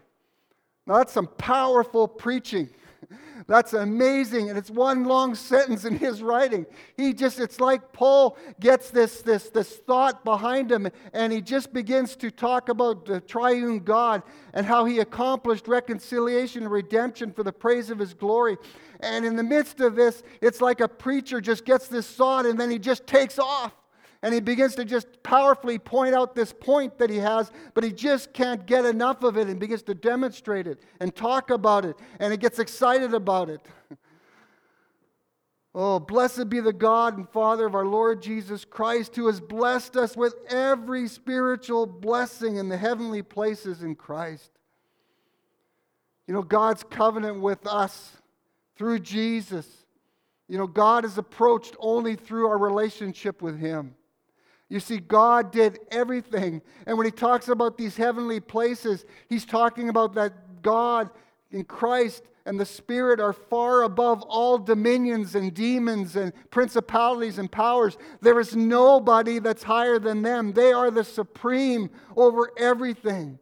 Now, 0.87 0.99
that's 0.99 1.13
some 1.13 1.29
powerful 1.29 2.09
preaching. 2.09 2.71
That's 3.47 3.73
amazing. 3.73 4.49
And 4.49 4.59
it's 4.59 4.71
one 4.71 5.05
long 5.05 5.35
sentence 5.35 5.85
in 5.85 5.97
his 5.97 6.23
writing. 6.23 6.67
He 6.97 7.13
just, 7.13 7.41
it's 7.41 7.61
like 7.61 7.93
Paul 7.93 8.37
gets 8.61 8.91
this, 8.91 9.23
this, 9.23 9.51
this 9.51 9.77
thought 9.79 10.25
behind 10.25 10.71
him 10.71 10.89
and 11.13 11.33
he 11.33 11.41
just 11.41 11.73
begins 11.73 12.17
to 12.17 12.31
talk 12.31 12.69
about 12.69 13.05
the 13.05 13.21
triune 13.21 13.81
God 13.81 14.23
and 14.55 14.65
how 14.65 14.85
he 14.85 15.01
accomplished 15.01 15.69
reconciliation 15.69 16.63
and 16.63 16.71
redemption 16.71 17.33
for 17.33 17.43
the 17.43 17.53
praise 17.53 17.91
of 17.91 17.99
his 17.99 18.15
glory. 18.15 18.57
And 19.01 19.25
in 19.25 19.37
the 19.37 19.43
midst 19.43 19.81
of 19.81 19.97
this, 19.97 20.23
it's 20.41 20.61
like 20.61 20.81
a 20.81 20.89
preacher 20.89 21.41
just 21.41 21.65
gets 21.65 21.89
this 21.89 22.09
thought 22.09 22.47
and 22.47 22.59
then 22.59 22.71
he 22.71 22.79
just 22.79 23.07
takes 23.07 23.39
off 23.39 23.73
and 24.23 24.33
he 24.33 24.41
begins 24.41 24.77
to 24.77 24.85
just 24.85 25.23
powerfully 25.25 25.79
point 25.79 26.15
out 26.15 26.35
this 26.35 26.53
point 26.53 26.97
that 26.99 27.11
he 27.11 27.17
has, 27.17 27.51
but 27.75 27.83
he 27.83 27.91
just 27.91 28.33
can't 28.33 28.67
get 28.67 28.85
enough 28.85 29.25
of 29.25 29.37
it 29.37 29.49
and 29.49 29.59
begins 29.59 29.83
to 29.83 29.95
demonstrate 29.95 30.69
it 30.69 30.81
and 31.01 31.15
talk 31.15 31.51
about 31.51 31.85
it, 31.85 31.97
and 32.21 32.31
he 32.31 32.37
gets 32.37 32.61
excited 32.61 33.15
about 33.15 33.51
it. 33.51 33.61
oh, 35.75 35.99
blessed 35.99 36.49
be 36.49 36.61
the 36.61 36.73
God 36.73 37.19
and 37.19 37.29
Father 37.29 37.67
of 37.67 37.75
our 37.75 37.85
Lord 37.85 38.23
Jesus 38.23 38.65
Christ, 38.65 39.17
who 39.17 39.27
has 39.27 39.41
blessed 39.41 39.97
us 39.97 40.17
with 40.17 40.37
every 40.49 41.09
spiritual 41.09 41.85
blessing 41.85 42.57
in 42.57 42.69
the 42.69 42.77
heavenly 42.77 43.23
places 43.23 43.83
in 43.83 43.97
Christ. 43.97 44.53
You 46.29 46.35
know, 46.35 46.43
God's 46.43 46.85
covenant 46.85 47.41
with 47.41 47.67
us 47.67 48.13
through 48.77 49.01
Jesus. 49.01 49.67
You 50.47 50.59
know, 50.59 50.69
God 50.69 51.05
is 51.05 51.19
approached 51.19 51.75
only 51.81 52.15
through 52.15 52.47
our 52.47 52.59
relationship 52.59 53.43
with 53.43 53.59
Him. 53.59 53.97
You 54.73 54.81
see, 54.81 55.01
God 55.01 55.53
did 55.53 55.81
everything. 55.91 56.63
And 56.87 56.97
when 56.97 57.05
he 57.05 57.11
talks 57.11 57.49
about 57.49 57.77
these 57.77 57.95
heavenly 57.95 58.41
places, 58.41 59.05
he's 59.29 59.45
talking 59.45 59.91
about 59.91 60.15
that 60.15 60.63
God 60.63 61.11
in 61.51 61.65
Christ 61.65 62.23
and 62.47 62.59
the 62.59 62.65
Spirit 62.65 63.21
are 63.21 63.35
far 63.35 63.83
above 63.83 64.23
all 64.23 64.57
dominions 64.57 65.35
and 65.35 65.53
demons 65.53 66.17
and 66.17 66.33
principalities 66.49 67.37
and 67.37 67.53
powers. 67.53 67.99
There 68.23 68.41
is 68.41 68.57
nobody 68.57 69.41
that's 69.41 69.63
higher 69.63 69.99
than 69.99 70.23
them. 70.23 70.55
They 70.55 70.73
are 70.73 70.91
the 70.91 71.05
supreme 71.05 71.91
over 72.17 72.51
everything. 72.57 73.39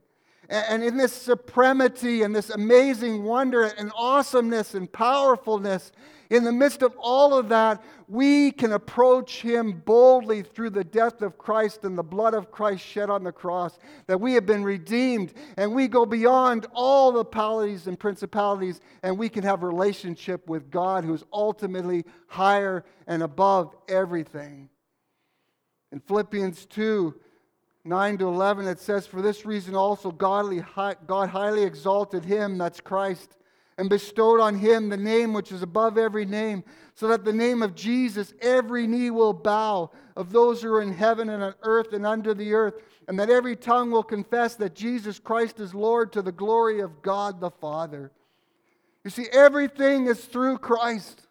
And 0.48 0.82
in 0.82 0.96
this 0.96 1.12
supremacy 1.12 2.24
and 2.24 2.34
this 2.34 2.50
amazing 2.50 3.22
wonder 3.22 3.62
and 3.62 3.92
awesomeness 3.94 4.74
and 4.74 4.92
powerfulness, 4.92 5.92
in 6.30 6.44
the 6.44 6.52
midst 6.52 6.82
of 6.82 6.94
all 6.96 7.36
of 7.36 7.48
that, 7.48 7.82
we 8.06 8.52
can 8.52 8.72
approach 8.72 9.42
Him 9.42 9.82
boldly 9.84 10.42
through 10.42 10.70
the 10.70 10.84
death 10.84 11.22
of 11.22 11.36
Christ 11.36 11.84
and 11.84 11.98
the 11.98 12.04
blood 12.04 12.34
of 12.34 12.52
Christ 12.52 12.86
shed 12.86 13.10
on 13.10 13.24
the 13.24 13.32
cross, 13.32 13.78
that 14.06 14.20
we 14.20 14.34
have 14.34 14.46
been 14.46 14.62
redeemed 14.62 15.34
and 15.56 15.74
we 15.74 15.88
go 15.88 16.06
beyond 16.06 16.66
all 16.72 17.10
the 17.10 17.24
powers 17.24 17.88
and 17.88 17.98
principalities 17.98 18.80
and 19.02 19.18
we 19.18 19.28
can 19.28 19.42
have 19.42 19.64
a 19.64 19.66
relationship 19.66 20.48
with 20.48 20.70
God 20.70 21.04
who's 21.04 21.24
ultimately 21.32 22.04
higher 22.28 22.84
and 23.08 23.24
above 23.24 23.74
everything. 23.88 24.68
In 25.90 25.98
Philippians 25.98 26.66
2, 26.66 27.14
9 27.84 28.18
to 28.18 28.28
11, 28.28 28.68
it 28.68 28.78
says, 28.78 29.06
For 29.06 29.20
this 29.20 29.44
reason 29.44 29.74
also 29.74 30.12
godly, 30.12 30.62
God 31.06 31.28
highly 31.30 31.64
exalted 31.64 32.24
him, 32.24 32.56
that's 32.56 32.80
Christ, 32.80 33.36
and 33.80 33.88
bestowed 33.88 34.40
on 34.40 34.56
him 34.56 34.90
the 34.90 34.96
name 34.98 35.32
which 35.32 35.50
is 35.50 35.62
above 35.62 35.96
every 35.96 36.26
name, 36.26 36.62
so 36.94 37.08
that 37.08 37.24
the 37.24 37.32
name 37.32 37.62
of 37.62 37.74
Jesus 37.74 38.34
every 38.42 38.86
knee 38.86 39.08
will 39.08 39.32
bow 39.32 39.90
of 40.16 40.32
those 40.32 40.60
who 40.60 40.70
are 40.70 40.82
in 40.82 40.92
heaven 40.92 41.30
and 41.30 41.42
on 41.42 41.54
earth 41.62 41.94
and 41.94 42.06
under 42.06 42.34
the 42.34 42.52
earth, 42.52 42.74
and 43.08 43.18
that 43.18 43.30
every 43.30 43.56
tongue 43.56 43.90
will 43.90 44.02
confess 44.02 44.54
that 44.56 44.74
Jesus 44.74 45.18
Christ 45.18 45.60
is 45.60 45.74
Lord 45.74 46.12
to 46.12 46.20
the 46.20 46.30
glory 46.30 46.80
of 46.80 47.00
God 47.00 47.40
the 47.40 47.50
Father. 47.50 48.12
You 49.02 49.08
see, 49.08 49.24
everything 49.32 50.08
is 50.08 50.26
through 50.26 50.58
Christ. 50.58 51.26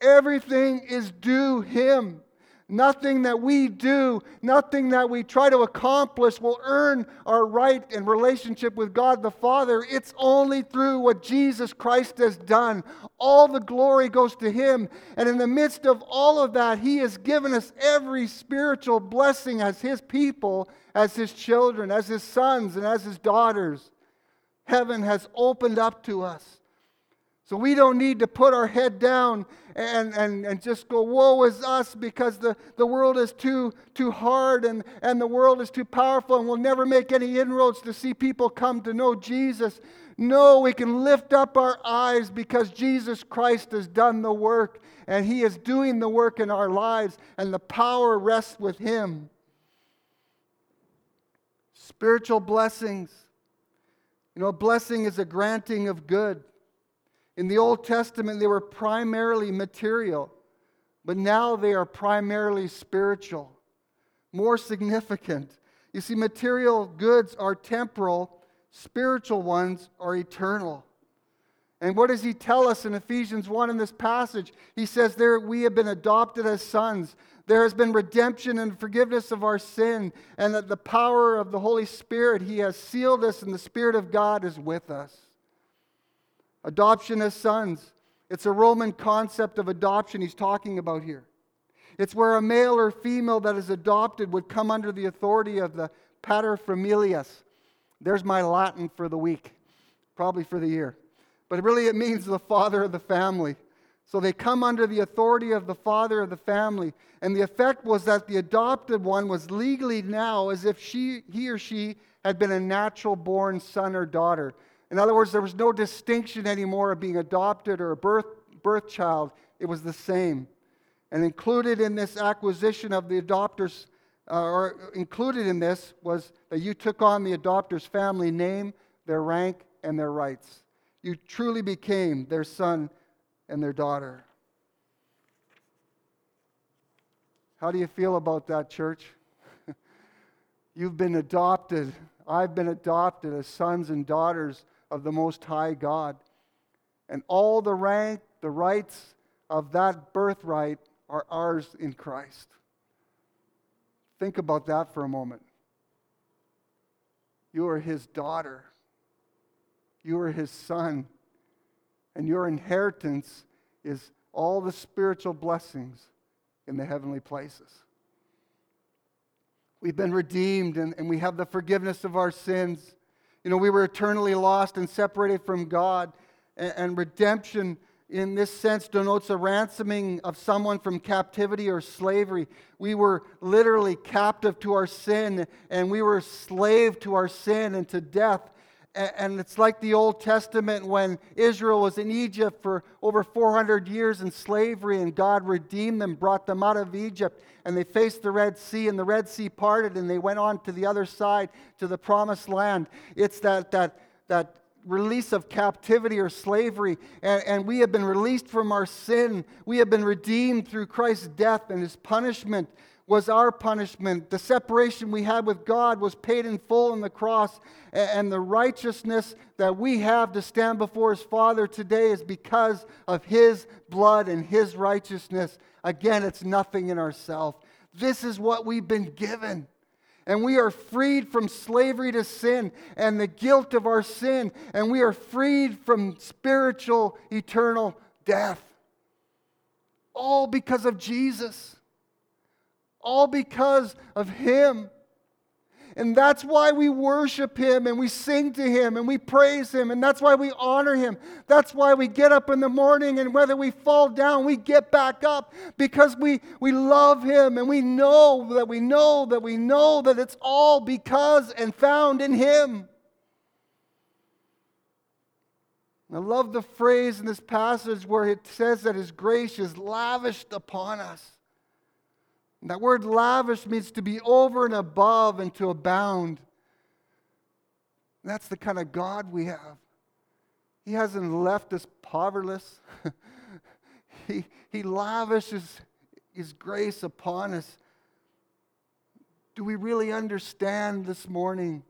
Everything 0.00 0.80
is 0.88 1.10
due 1.10 1.60
him. 1.60 2.22
Nothing 2.70 3.22
that 3.22 3.40
we 3.40 3.68
do, 3.68 4.22
nothing 4.42 4.90
that 4.90 5.10
we 5.10 5.24
try 5.24 5.50
to 5.50 5.58
accomplish 5.58 6.40
will 6.40 6.60
earn 6.62 7.04
our 7.26 7.44
right 7.44 7.84
and 7.92 8.06
relationship 8.06 8.76
with 8.76 8.94
God 8.94 9.22
the 9.22 9.30
Father. 9.32 9.84
It's 9.90 10.14
only 10.16 10.62
through 10.62 11.00
what 11.00 11.22
Jesus 11.22 11.72
Christ 11.72 12.18
has 12.18 12.36
done. 12.36 12.84
All 13.18 13.48
the 13.48 13.58
glory 13.58 14.08
goes 14.08 14.36
to 14.36 14.52
Him. 14.52 14.88
And 15.16 15.28
in 15.28 15.36
the 15.36 15.48
midst 15.48 15.84
of 15.84 16.02
all 16.08 16.40
of 16.40 16.52
that, 16.52 16.78
He 16.78 16.98
has 16.98 17.16
given 17.16 17.54
us 17.54 17.72
every 17.80 18.28
spiritual 18.28 19.00
blessing 19.00 19.60
as 19.60 19.80
His 19.80 20.00
people, 20.00 20.68
as 20.94 21.16
His 21.16 21.32
children, 21.32 21.90
as 21.90 22.06
His 22.06 22.22
sons, 22.22 22.76
and 22.76 22.86
as 22.86 23.02
His 23.02 23.18
daughters. 23.18 23.90
Heaven 24.64 25.02
has 25.02 25.28
opened 25.34 25.80
up 25.80 26.04
to 26.04 26.22
us. 26.22 26.59
So 27.50 27.56
we 27.56 27.74
don't 27.74 27.98
need 27.98 28.20
to 28.20 28.28
put 28.28 28.54
our 28.54 28.68
head 28.68 29.00
down 29.00 29.44
and, 29.74 30.14
and, 30.14 30.46
and 30.46 30.62
just 30.62 30.88
go, 30.88 31.02
woe 31.02 31.42
is 31.42 31.64
us, 31.64 31.96
because 31.96 32.38
the, 32.38 32.56
the 32.76 32.86
world 32.86 33.18
is 33.18 33.32
too, 33.32 33.72
too 33.92 34.12
hard 34.12 34.64
and, 34.64 34.84
and 35.02 35.20
the 35.20 35.26
world 35.26 35.60
is 35.60 35.68
too 35.68 35.84
powerful 35.84 36.38
and 36.38 36.46
we'll 36.46 36.58
never 36.58 36.86
make 36.86 37.10
any 37.10 37.40
inroads 37.40 37.80
to 37.80 37.92
see 37.92 38.14
people 38.14 38.50
come 38.50 38.80
to 38.82 38.94
know 38.94 39.16
Jesus. 39.16 39.80
No, 40.16 40.60
we 40.60 40.72
can 40.72 41.02
lift 41.02 41.32
up 41.32 41.56
our 41.56 41.80
eyes 41.84 42.30
because 42.30 42.70
Jesus 42.70 43.24
Christ 43.24 43.72
has 43.72 43.88
done 43.88 44.22
the 44.22 44.32
work 44.32 44.80
and 45.08 45.26
He 45.26 45.42
is 45.42 45.58
doing 45.58 45.98
the 45.98 46.08
work 46.08 46.38
in 46.38 46.52
our 46.52 46.70
lives, 46.70 47.18
and 47.36 47.52
the 47.52 47.58
power 47.58 48.16
rests 48.16 48.60
with 48.60 48.78
Him. 48.78 49.28
Spiritual 51.74 52.38
blessings. 52.38 53.10
You 54.36 54.42
know, 54.42 54.48
a 54.48 54.52
blessing 54.52 55.04
is 55.04 55.18
a 55.18 55.24
granting 55.24 55.88
of 55.88 56.06
good. 56.06 56.44
In 57.40 57.48
the 57.48 57.56
Old 57.56 57.84
Testament, 57.84 58.38
they 58.38 58.46
were 58.46 58.60
primarily 58.60 59.50
material, 59.50 60.30
but 61.06 61.16
now 61.16 61.56
they 61.56 61.72
are 61.72 61.86
primarily 61.86 62.68
spiritual, 62.68 63.50
more 64.30 64.58
significant. 64.58 65.56
You 65.94 66.02
see, 66.02 66.14
material 66.14 66.84
goods 66.84 67.34
are 67.36 67.54
temporal, 67.54 68.30
spiritual 68.72 69.40
ones 69.40 69.88
are 69.98 70.14
eternal. 70.16 70.84
And 71.80 71.96
what 71.96 72.08
does 72.08 72.22
he 72.22 72.34
tell 72.34 72.68
us 72.68 72.84
in 72.84 72.92
Ephesians 72.92 73.48
1 73.48 73.70
in 73.70 73.78
this 73.78 73.90
passage? 73.90 74.52
He 74.76 74.84
says, 74.84 75.14
There 75.14 75.40
we 75.40 75.62
have 75.62 75.74
been 75.74 75.88
adopted 75.88 76.44
as 76.44 76.60
sons. 76.60 77.16
There 77.46 77.62
has 77.62 77.72
been 77.72 77.94
redemption 77.94 78.58
and 78.58 78.78
forgiveness 78.78 79.32
of 79.32 79.44
our 79.44 79.58
sin, 79.58 80.12
and 80.36 80.54
that 80.54 80.68
the 80.68 80.76
power 80.76 81.38
of 81.38 81.52
the 81.52 81.60
Holy 81.60 81.86
Spirit, 81.86 82.42
He 82.42 82.58
has 82.58 82.76
sealed 82.76 83.24
us, 83.24 83.40
and 83.40 83.54
the 83.54 83.58
Spirit 83.58 83.94
of 83.94 84.12
God 84.12 84.44
is 84.44 84.58
with 84.58 84.90
us. 84.90 85.29
Adoption 86.64 87.22
as 87.22 87.34
sons. 87.34 87.92
It's 88.28 88.46
a 88.46 88.52
Roman 88.52 88.92
concept 88.92 89.58
of 89.58 89.68
adoption 89.68 90.20
he's 90.20 90.34
talking 90.34 90.78
about 90.78 91.02
here. 91.02 91.24
It's 91.98 92.14
where 92.14 92.36
a 92.36 92.42
male 92.42 92.74
or 92.74 92.90
female 92.90 93.40
that 93.40 93.56
is 93.56 93.70
adopted 93.70 94.32
would 94.32 94.48
come 94.48 94.70
under 94.70 94.92
the 94.92 95.06
authority 95.06 95.58
of 95.58 95.74
the 95.74 95.90
paterfamilias. 96.22 97.28
There's 98.00 98.24
my 98.24 98.42
Latin 98.42 98.88
for 98.88 99.08
the 99.08 99.18
week, 99.18 99.52
probably 100.16 100.44
for 100.44 100.58
the 100.58 100.68
year. 100.68 100.96
But 101.48 101.62
really, 101.62 101.88
it 101.88 101.96
means 101.96 102.24
the 102.24 102.38
father 102.38 102.84
of 102.84 102.92
the 102.92 103.00
family. 103.00 103.56
So 104.06 104.20
they 104.20 104.32
come 104.32 104.64
under 104.64 104.86
the 104.86 105.00
authority 105.00 105.52
of 105.52 105.66
the 105.66 105.74
father 105.74 106.20
of 106.20 106.30
the 106.30 106.36
family. 106.36 106.92
And 107.22 107.36
the 107.36 107.42
effect 107.42 107.84
was 107.84 108.04
that 108.04 108.26
the 108.26 108.38
adopted 108.38 109.04
one 109.04 109.28
was 109.28 109.50
legally 109.50 110.02
now 110.02 110.48
as 110.48 110.64
if 110.64 110.80
she, 110.80 111.22
he 111.30 111.48
or 111.48 111.58
she 111.58 111.96
had 112.24 112.38
been 112.38 112.52
a 112.52 112.60
natural 112.60 113.16
born 113.16 113.60
son 113.60 113.94
or 113.94 114.06
daughter. 114.06 114.54
In 114.90 114.98
other 114.98 115.14
words, 115.14 115.30
there 115.30 115.40
was 115.40 115.54
no 115.54 115.72
distinction 115.72 116.46
anymore 116.46 116.92
of 116.92 117.00
being 117.00 117.16
adopted 117.16 117.80
or 117.80 117.92
a 117.92 117.96
birth, 117.96 118.26
birth 118.62 118.88
child. 118.88 119.30
It 119.58 119.66
was 119.66 119.82
the 119.82 119.92
same. 119.92 120.48
And 121.12 121.24
included 121.24 121.80
in 121.80 121.94
this 121.94 122.16
acquisition 122.16 122.92
of 122.92 123.08
the 123.08 123.20
adopters, 123.20 123.86
uh, 124.30 124.42
or 124.42 124.90
included 124.94 125.46
in 125.46 125.60
this, 125.60 125.94
was 126.02 126.32
that 126.50 126.58
you 126.58 126.74
took 126.74 127.02
on 127.02 127.22
the 127.22 127.32
adopter's 127.32 127.86
family 127.86 128.30
name, 128.30 128.74
their 129.06 129.22
rank, 129.22 129.64
and 129.84 129.98
their 129.98 130.12
rights. 130.12 130.62
You 131.02 131.16
truly 131.16 131.62
became 131.62 132.26
their 132.26 132.44
son 132.44 132.90
and 133.48 133.62
their 133.62 133.72
daughter. 133.72 134.24
How 137.56 137.70
do 137.70 137.78
you 137.78 137.86
feel 137.86 138.16
about 138.16 138.46
that, 138.48 138.70
church? 138.70 139.04
You've 140.74 140.96
been 140.96 141.16
adopted. 141.16 141.92
I've 142.26 142.54
been 142.54 142.68
adopted 142.68 143.34
as 143.34 143.46
sons 143.46 143.90
and 143.90 144.06
daughters 144.06 144.64
of 144.90 145.02
the 145.02 145.12
Most 145.12 145.44
High 145.44 145.74
God. 145.74 146.16
And 147.08 147.22
all 147.28 147.62
the 147.62 147.74
rank, 147.74 148.20
the 148.40 148.50
rights 148.50 149.14
of 149.48 149.72
that 149.72 150.12
birthright 150.12 150.78
are 151.08 151.26
ours 151.30 151.74
in 151.78 151.92
Christ. 151.92 152.48
Think 154.18 154.38
about 154.38 154.66
that 154.66 154.94
for 154.94 155.04
a 155.04 155.08
moment. 155.08 155.42
You 157.52 157.66
are 157.68 157.80
his 157.80 158.06
daughter. 158.06 158.64
You 160.04 160.18
are 160.20 160.30
his 160.30 160.50
son. 160.50 161.06
And 162.14 162.28
your 162.28 162.46
inheritance 162.46 163.44
is 163.82 164.12
all 164.32 164.60
the 164.60 164.72
spiritual 164.72 165.34
blessings 165.34 166.08
in 166.66 166.76
the 166.76 166.84
heavenly 166.84 167.20
places. 167.20 167.68
We've 169.80 169.96
been 169.96 170.12
redeemed 170.12 170.76
and, 170.76 170.94
and 170.98 171.08
we 171.08 171.18
have 171.18 171.36
the 171.36 171.46
forgiveness 171.46 172.04
of 172.04 172.16
our 172.16 172.30
sins. 172.30 172.94
You 173.44 173.50
know, 173.50 173.56
we 173.56 173.70
were 173.70 173.84
eternally 173.84 174.34
lost 174.34 174.76
and 174.76 174.88
separated 174.88 175.42
from 175.44 175.66
God. 175.66 176.12
And, 176.56 176.98
redemption, 176.98 177.78
in 178.10 178.34
this 178.34 178.50
sense, 178.52 178.86
denotes 178.86 179.30
a 179.30 179.36
ransoming 179.36 180.20
of 180.24 180.36
someone 180.36 180.78
from 180.78 181.00
captivity 181.00 181.70
or 181.70 181.80
slavery. 181.80 182.48
We 182.78 182.94
were 182.94 183.22
literally 183.40 183.96
captive 183.96 184.58
to 184.60 184.74
our 184.74 184.86
sin, 184.86 185.46
and 185.70 185.90
we 185.90 186.02
were 186.02 186.20
slave 186.20 187.00
to 187.00 187.14
our 187.14 187.28
sin 187.28 187.74
and 187.74 187.88
to 187.88 188.00
death. 188.00 188.50
And 188.94 189.38
it's 189.38 189.56
like 189.56 189.80
the 189.80 189.94
Old 189.94 190.20
Testament 190.20 190.84
when 190.84 191.20
Israel 191.36 191.80
was 191.80 191.96
in 191.96 192.10
Egypt 192.10 192.60
for 192.60 192.82
over 193.02 193.22
400 193.22 193.86
years 193.86 194.20
in 194.20 194.32
slavery, 194.32 195.00
and 195.00 195.14
God 195.14 195.46
redeemed 195.46 196.02
them, 196.02 196.16
brought 196.16 196.44
them 196.44 196.64
out 196.64 196.76
of 196.76 196.94
Egypt, 196.96 197.40
and 197.64 197.76
they 197.76 197.84
faced 197.84 198.22
the 198.22 198.32
Red 198.32 198.58
Sea, 198.58 198.88
and 198.88 198.98
the 198.98 199.04
Red 199.04 199.28
Sea 199.28 199.48
parted, 199.48 199.96
and 199.96 200.10
they 200.10 200.18
went 200.18 200.40
on 200.40 200.58
to 200.64 200.72
the 200.72 200.86
other 200.86 201.06
side, 201.06 201.50
to 201.78 201.86
the 201.86 201.98
promised 201.98 202.48
land. 202.48 202.88
It's 203.14 203.38
that, 203.40 203.70
that, 203.70 204.00
that 204.26 204.56
release 204.84 205.32
of 205.32 205.48
captivity 205.48 206.18
or 206.18 206.28
slavery, 206.28 206.98
and, 207.22 207.44
and 207.44 207.66
we 207.66 207.78
have 207.78 207.92
been 207.92 208.04
released 208.04 208.48
from 208.48 208.72
our 208.72 208.86
sin. 208.86 209.44
We 209.66 209.78
have 209.78 209.88
been 209.88 210.04
redeemed 210.04 210.66
through 210.66 210.86
Christ's 210.86 211.28
death 211.28 211.70
and 211.70 211.80
his 211.80 211.94
punishment 211.94 212.68
was 213.10 213.28
our 213.28 213.50
punishment. 213.50 214.30
The 214.30 214.38
separation 214.38 215.10
we 215.10 215.24
had 215.24 215.44
with 215.44 215.64
God 215.64 216.00
was 216.00 216.14
paid 216.14 216.46
in 216.46 216.58
full 216.58 216.92
on 216.92 217.00
the 217.00 217.10
cross. 217.10 217.58
And 217.92 218.30
the 218.30 218.38
righteousness 218.38 219.34
that 219.56 219.76
we 219.76 219.98
have 219.98 220.30
to 220.34 220.40
stand 220.40 220.78
before 220.78 221.10
His 221.10 221.20
Father 221.20 221.66
today 221.66 222.12
is 222.12 222.22
because 222.22 222.86
of 223.08 223.24
His 223.24 223.66
blood 223.88 224.28
and 224.28 224.46
His 224.46 224.76
righteousness. 224.76 225.58
Again, 225.82 226.22
it's 226.22 226.44
nothing 226.44 226.90
in 226.90 227.00
ourselves. 227.00 227.58
This 227.92 228.22
is 228.22 228.38
what 228.38 228.64
we've 228.64 228.86
been 228.86 229.10
given. 229.10 229.66
And 230.24 230.44
we 230.44 230.58
are 230.58 230.70
freed 230.70 231.32
from 231.32 231.48
slavery 231.48 232.12
to 232.12 232.22
sin 232.22 232.70
and 232.96 233.18
the 233.18 233.26
guilt 233.26 233.74
of 233.74 233.86
our 233.86 234.04
sin. 234.04 234.52
And 234.72 234.88
we 234.88 235.00
are 235.00 235.12
freed 235.12 235.80
from 235.80 236.14
spiritual, 236.20 237.18
eternal 237.32 237.96
death. 238.24 238.62
All 240.14 240.46
because 240.46 240.84
of 240.84 240.96
Jesus 240.96 241.74
all 243.02 243.26
because 243.26 243.94
of 244.14 244.28
Him. 244.28 244.90
And 245.96 246.14
that's 246.14 246.44
why 246.44 246.70
we 246.70 246.88
worship 246.88 247.58
Him 247.58 247.86
and 247.86 247.98
we 247.98 248.08
sing 248.08 248.52
to 248.54 248.62
Him 248.62 248.96
and 248.96 249.08
we 249.08 249.18
praise 249.18 249.74
Him. 249.74 249.90
And 249.90 250.02
that's 250.02 250.22
why 250.22 250.34
we 250.36 250.52
honor 250.56 250.94
Him. 250.94 251.18
That's 251.46 251.74
why 251.74 251.94
we 251.94 252.06
get 252.06 252.32
up 252.32 252.48
in 252.48 252.60
the 252.60 252.68
morning 252.68 253.18
and 253.18 253.34
whether 253.34 253.56
we 253.56 253.72
fall 253.72 254.08
down, 254.08 254.44
we 254.44 254.56
get 254.56 254.92
back 254.92 255.24
up 255.24 255.52
because 255.76 256.16
we, 256.16 256.40
we 256.60 256.70
love 256.72 257.24
Him 257.24 257.58
and 257.58 257.68
we 257.68 257.80
know 257.80 258.54
that 258.54 258.68
we 258.68 258.80
know 258.80 259.26
that 259.26 259.42
we 259.42 259.56
know 259.56 260.00
that 260.02 260.18
it's 260.18 260.36
all 260.40 260.80
because 260.80 261.50
and 261.52 261.74
found 261.74 262.22
in 262.22 262.32
Him. 262.32 262.88
I 266.12 266.18
love 266.18 266.52
the 266.52 266.62
phrase 266.62 267.20
in 267.20 267.26
this 267.26 267.40
passage 267.40 268.04
where 268.04 268.28
it 268.28 268.46
says 268.46 268.82
that 268.82 268.94
His 268.94 269.10
grace 269.10 269.58
is 269.58 269.76
lavished 269.76 270.52
upon 270.52 271.00
us. 271.00 271.32
That 272.62 272.80
word 272.80 273.04
lavish 273.04 273.66
means 273.66 273.90
to 273.92 274.02
be 274.02 274.20
over 274.20 274.66
and 274.66 274.74
above 274.74 275.40
and 275.40 275.54
to 275.54 275.70
abound. 275.70 276.40
That's 278.22 278.48
the 278.48 278.56
kind 278.56 278.78
of 278.78 278.92
God 278.92 279.32
we 279.32 279.46
have. 279.46 279.78
He 280.84 280.92
hasn't 280.92 281.32
left 281.32 281.72
us 281.72 281.86
poverless. 282.02 282.80
he, 284.28 284.44
he 284.70 284.82
lavishes 284.82 285.80
His 286.32 286.52
grace 286.52 287.02
upon 287.02 287.54
us. 287.54 287.78
Do 289.54 289.64
we 289.64 289.76
really 289.76 290.12
understand 290.12 291.06
this 291.06 291.28
morning 291.28 291.82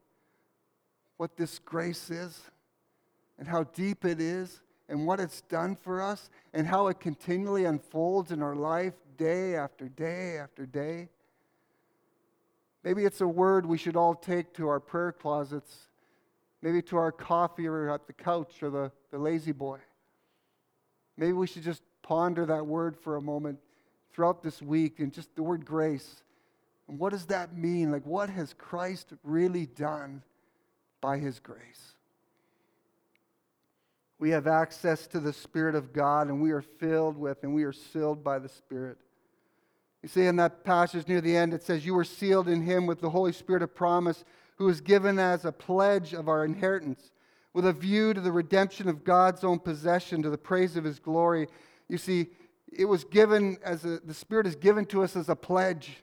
what 1.16 1.36
this 1.36 1.58
grace 1.58 2.10
is 2.10 2.40
and 3.38 3.48
how 3.48 3.64
deep 3.64 4.04
it 4.04 4.20
is 4.20 4.60
and 4.88 5.06
what 5.06 5.20
it's 5.20 5.40
done 5.42 5.76
for 5.76 6.00
us 6.00 6.30
and 6.52 6.66
how 6.66 6.88
it 6.88 7.00
continually 7.00 7.64
unfolds 7.64 8.32
in 8.32 8.42
our 8.42 8.56
life 8.56 8.94
day 9.20 9.54
after 9.54 9.86
day 9.86 10.38
after 10.38 10.64
day. 10.64 11.10
Maybe 12.82 13.04
it's 13.04 13.20
a 13.20 13.28
word 13.28 13.66
we 13.66 13.76
should 13.76 13.94
all 13.94 14.14
take 14.14 14.54
to 14.54 14.68
our 14.68 14.80
prayer 14.80 15.12
closets, 15.12 15.88
maybe 16.62 16.80
to 16.82 16.96
our 16.96 17.12
coffee 17.12 17.66
or 17.66 17.90
at 17.90 18.06
the 18.06 18.14
couch 18.14 18.62
or 18.62 18.70
the, 18.70 18.90
the 19.10 19.18
lazy 19.18 19.52
boy. 19.52 19.78
Maybe 21.18 21.32
we 21.32 21.46
should 21.46 21.62
just 21.62 21.82
ponder 22.00 22.46
that 22.46 22.66
word 22.66 22.96
for 22.96 23.16
a 23.16 23.20
moment 23.20 23.58
throughout 24.14 24.42
this 24.42 24.62
week 24.62 25.00
and 25.00 25.12
just 25.12 25.36
the 25.36 25.42
word 25.42 25.66
grace. 25.66 26.22
And 26.88 26.98
what 26.98 27.12
does 27.12 27.26
that 27.26 27.54
mean? 27.54 27.92
Like, 27.92 28.06
what 28.06 28.30
has 28.30 28.54
Christ 28.54 29.12
really 29.22 29.66
done 29.66 30.22
by 31.02 31.18
his 31.18 31.40
grace? 31.40 31.94
We 34.18 34.30
have 34.30 34.46
access 34.46 35.06
to 35.08 35.20
the 35.20 35.32
Spirit 35.34 35.74
of 35.74 35.92
God, 35.92 36.28
and 36.28 36.42
we 36.42 36.52
are 36.52 36.62
filled 36.62 37.18
with 37.18 37.42
and 37.42 37.54
we 37.54 37.64
are 37.64 37.72
sealed 37.72 38.24
by 38.24 38.38
the 38.38 38.48
Spirit. 38.48 38.96
You 40.02 40.08
see, 40.08 40.26
in 40.26 40.36
that 40.36 40.64
passage 40.64 41.06
near 41.08 41.20
the 41.20 41.36
end, 41.36 41.52
it 41.52 41.62
says, 41.62 41.84
You 41.84 41.94
were 41.94 42.04
sealed 42.04 42.48
in 42.48 42.62
him 42.62 42.86
with 42.86 43.00
the 43.00 43.10
Holy 43.10 43.32
Spirit 43.32 43.62
of 43.62 43.74
promise, 43.74 44.24
who 44.56 44.66
was 44.66 44.80
given 44.80 45.18
as 45.18 45.44
a 45.44 45.52
pledge 45.52 46.12
of 46.14 46.28
our 46.28 46.44
inheritance, 46.44 47.12
with 47.52 47.66
a 47.66 47.72
view 47.72 48.14
to 48.14 48.20
the 48.20 48.32
redemption 48.32 48.88
of 48.88 49.04
God's 49.04 49.44
own 49.44 49.58
possession, 49.58 50.22
to 50.22 50.30
the 50.30 50.38
praise 50.38 50.76
of 50.76 50.84
his 50.84 50.98
glory. 50.98 51.48
You 51.88 51.98
see, 51.98 52.28
it 52.72 52.84
was 52.86 53.04
given 53.04 53.58
as 53.64 53.84
a, 53.84 54.00
the 54.00 54.14
Spirit 54.14 54.46
is 54.46 54.56
given 54.56 54.86
to 54.86 55.02
us 55.02 55.16
as 55.16 55.28
a 55.28 55.36
pledge. 55.36 55.98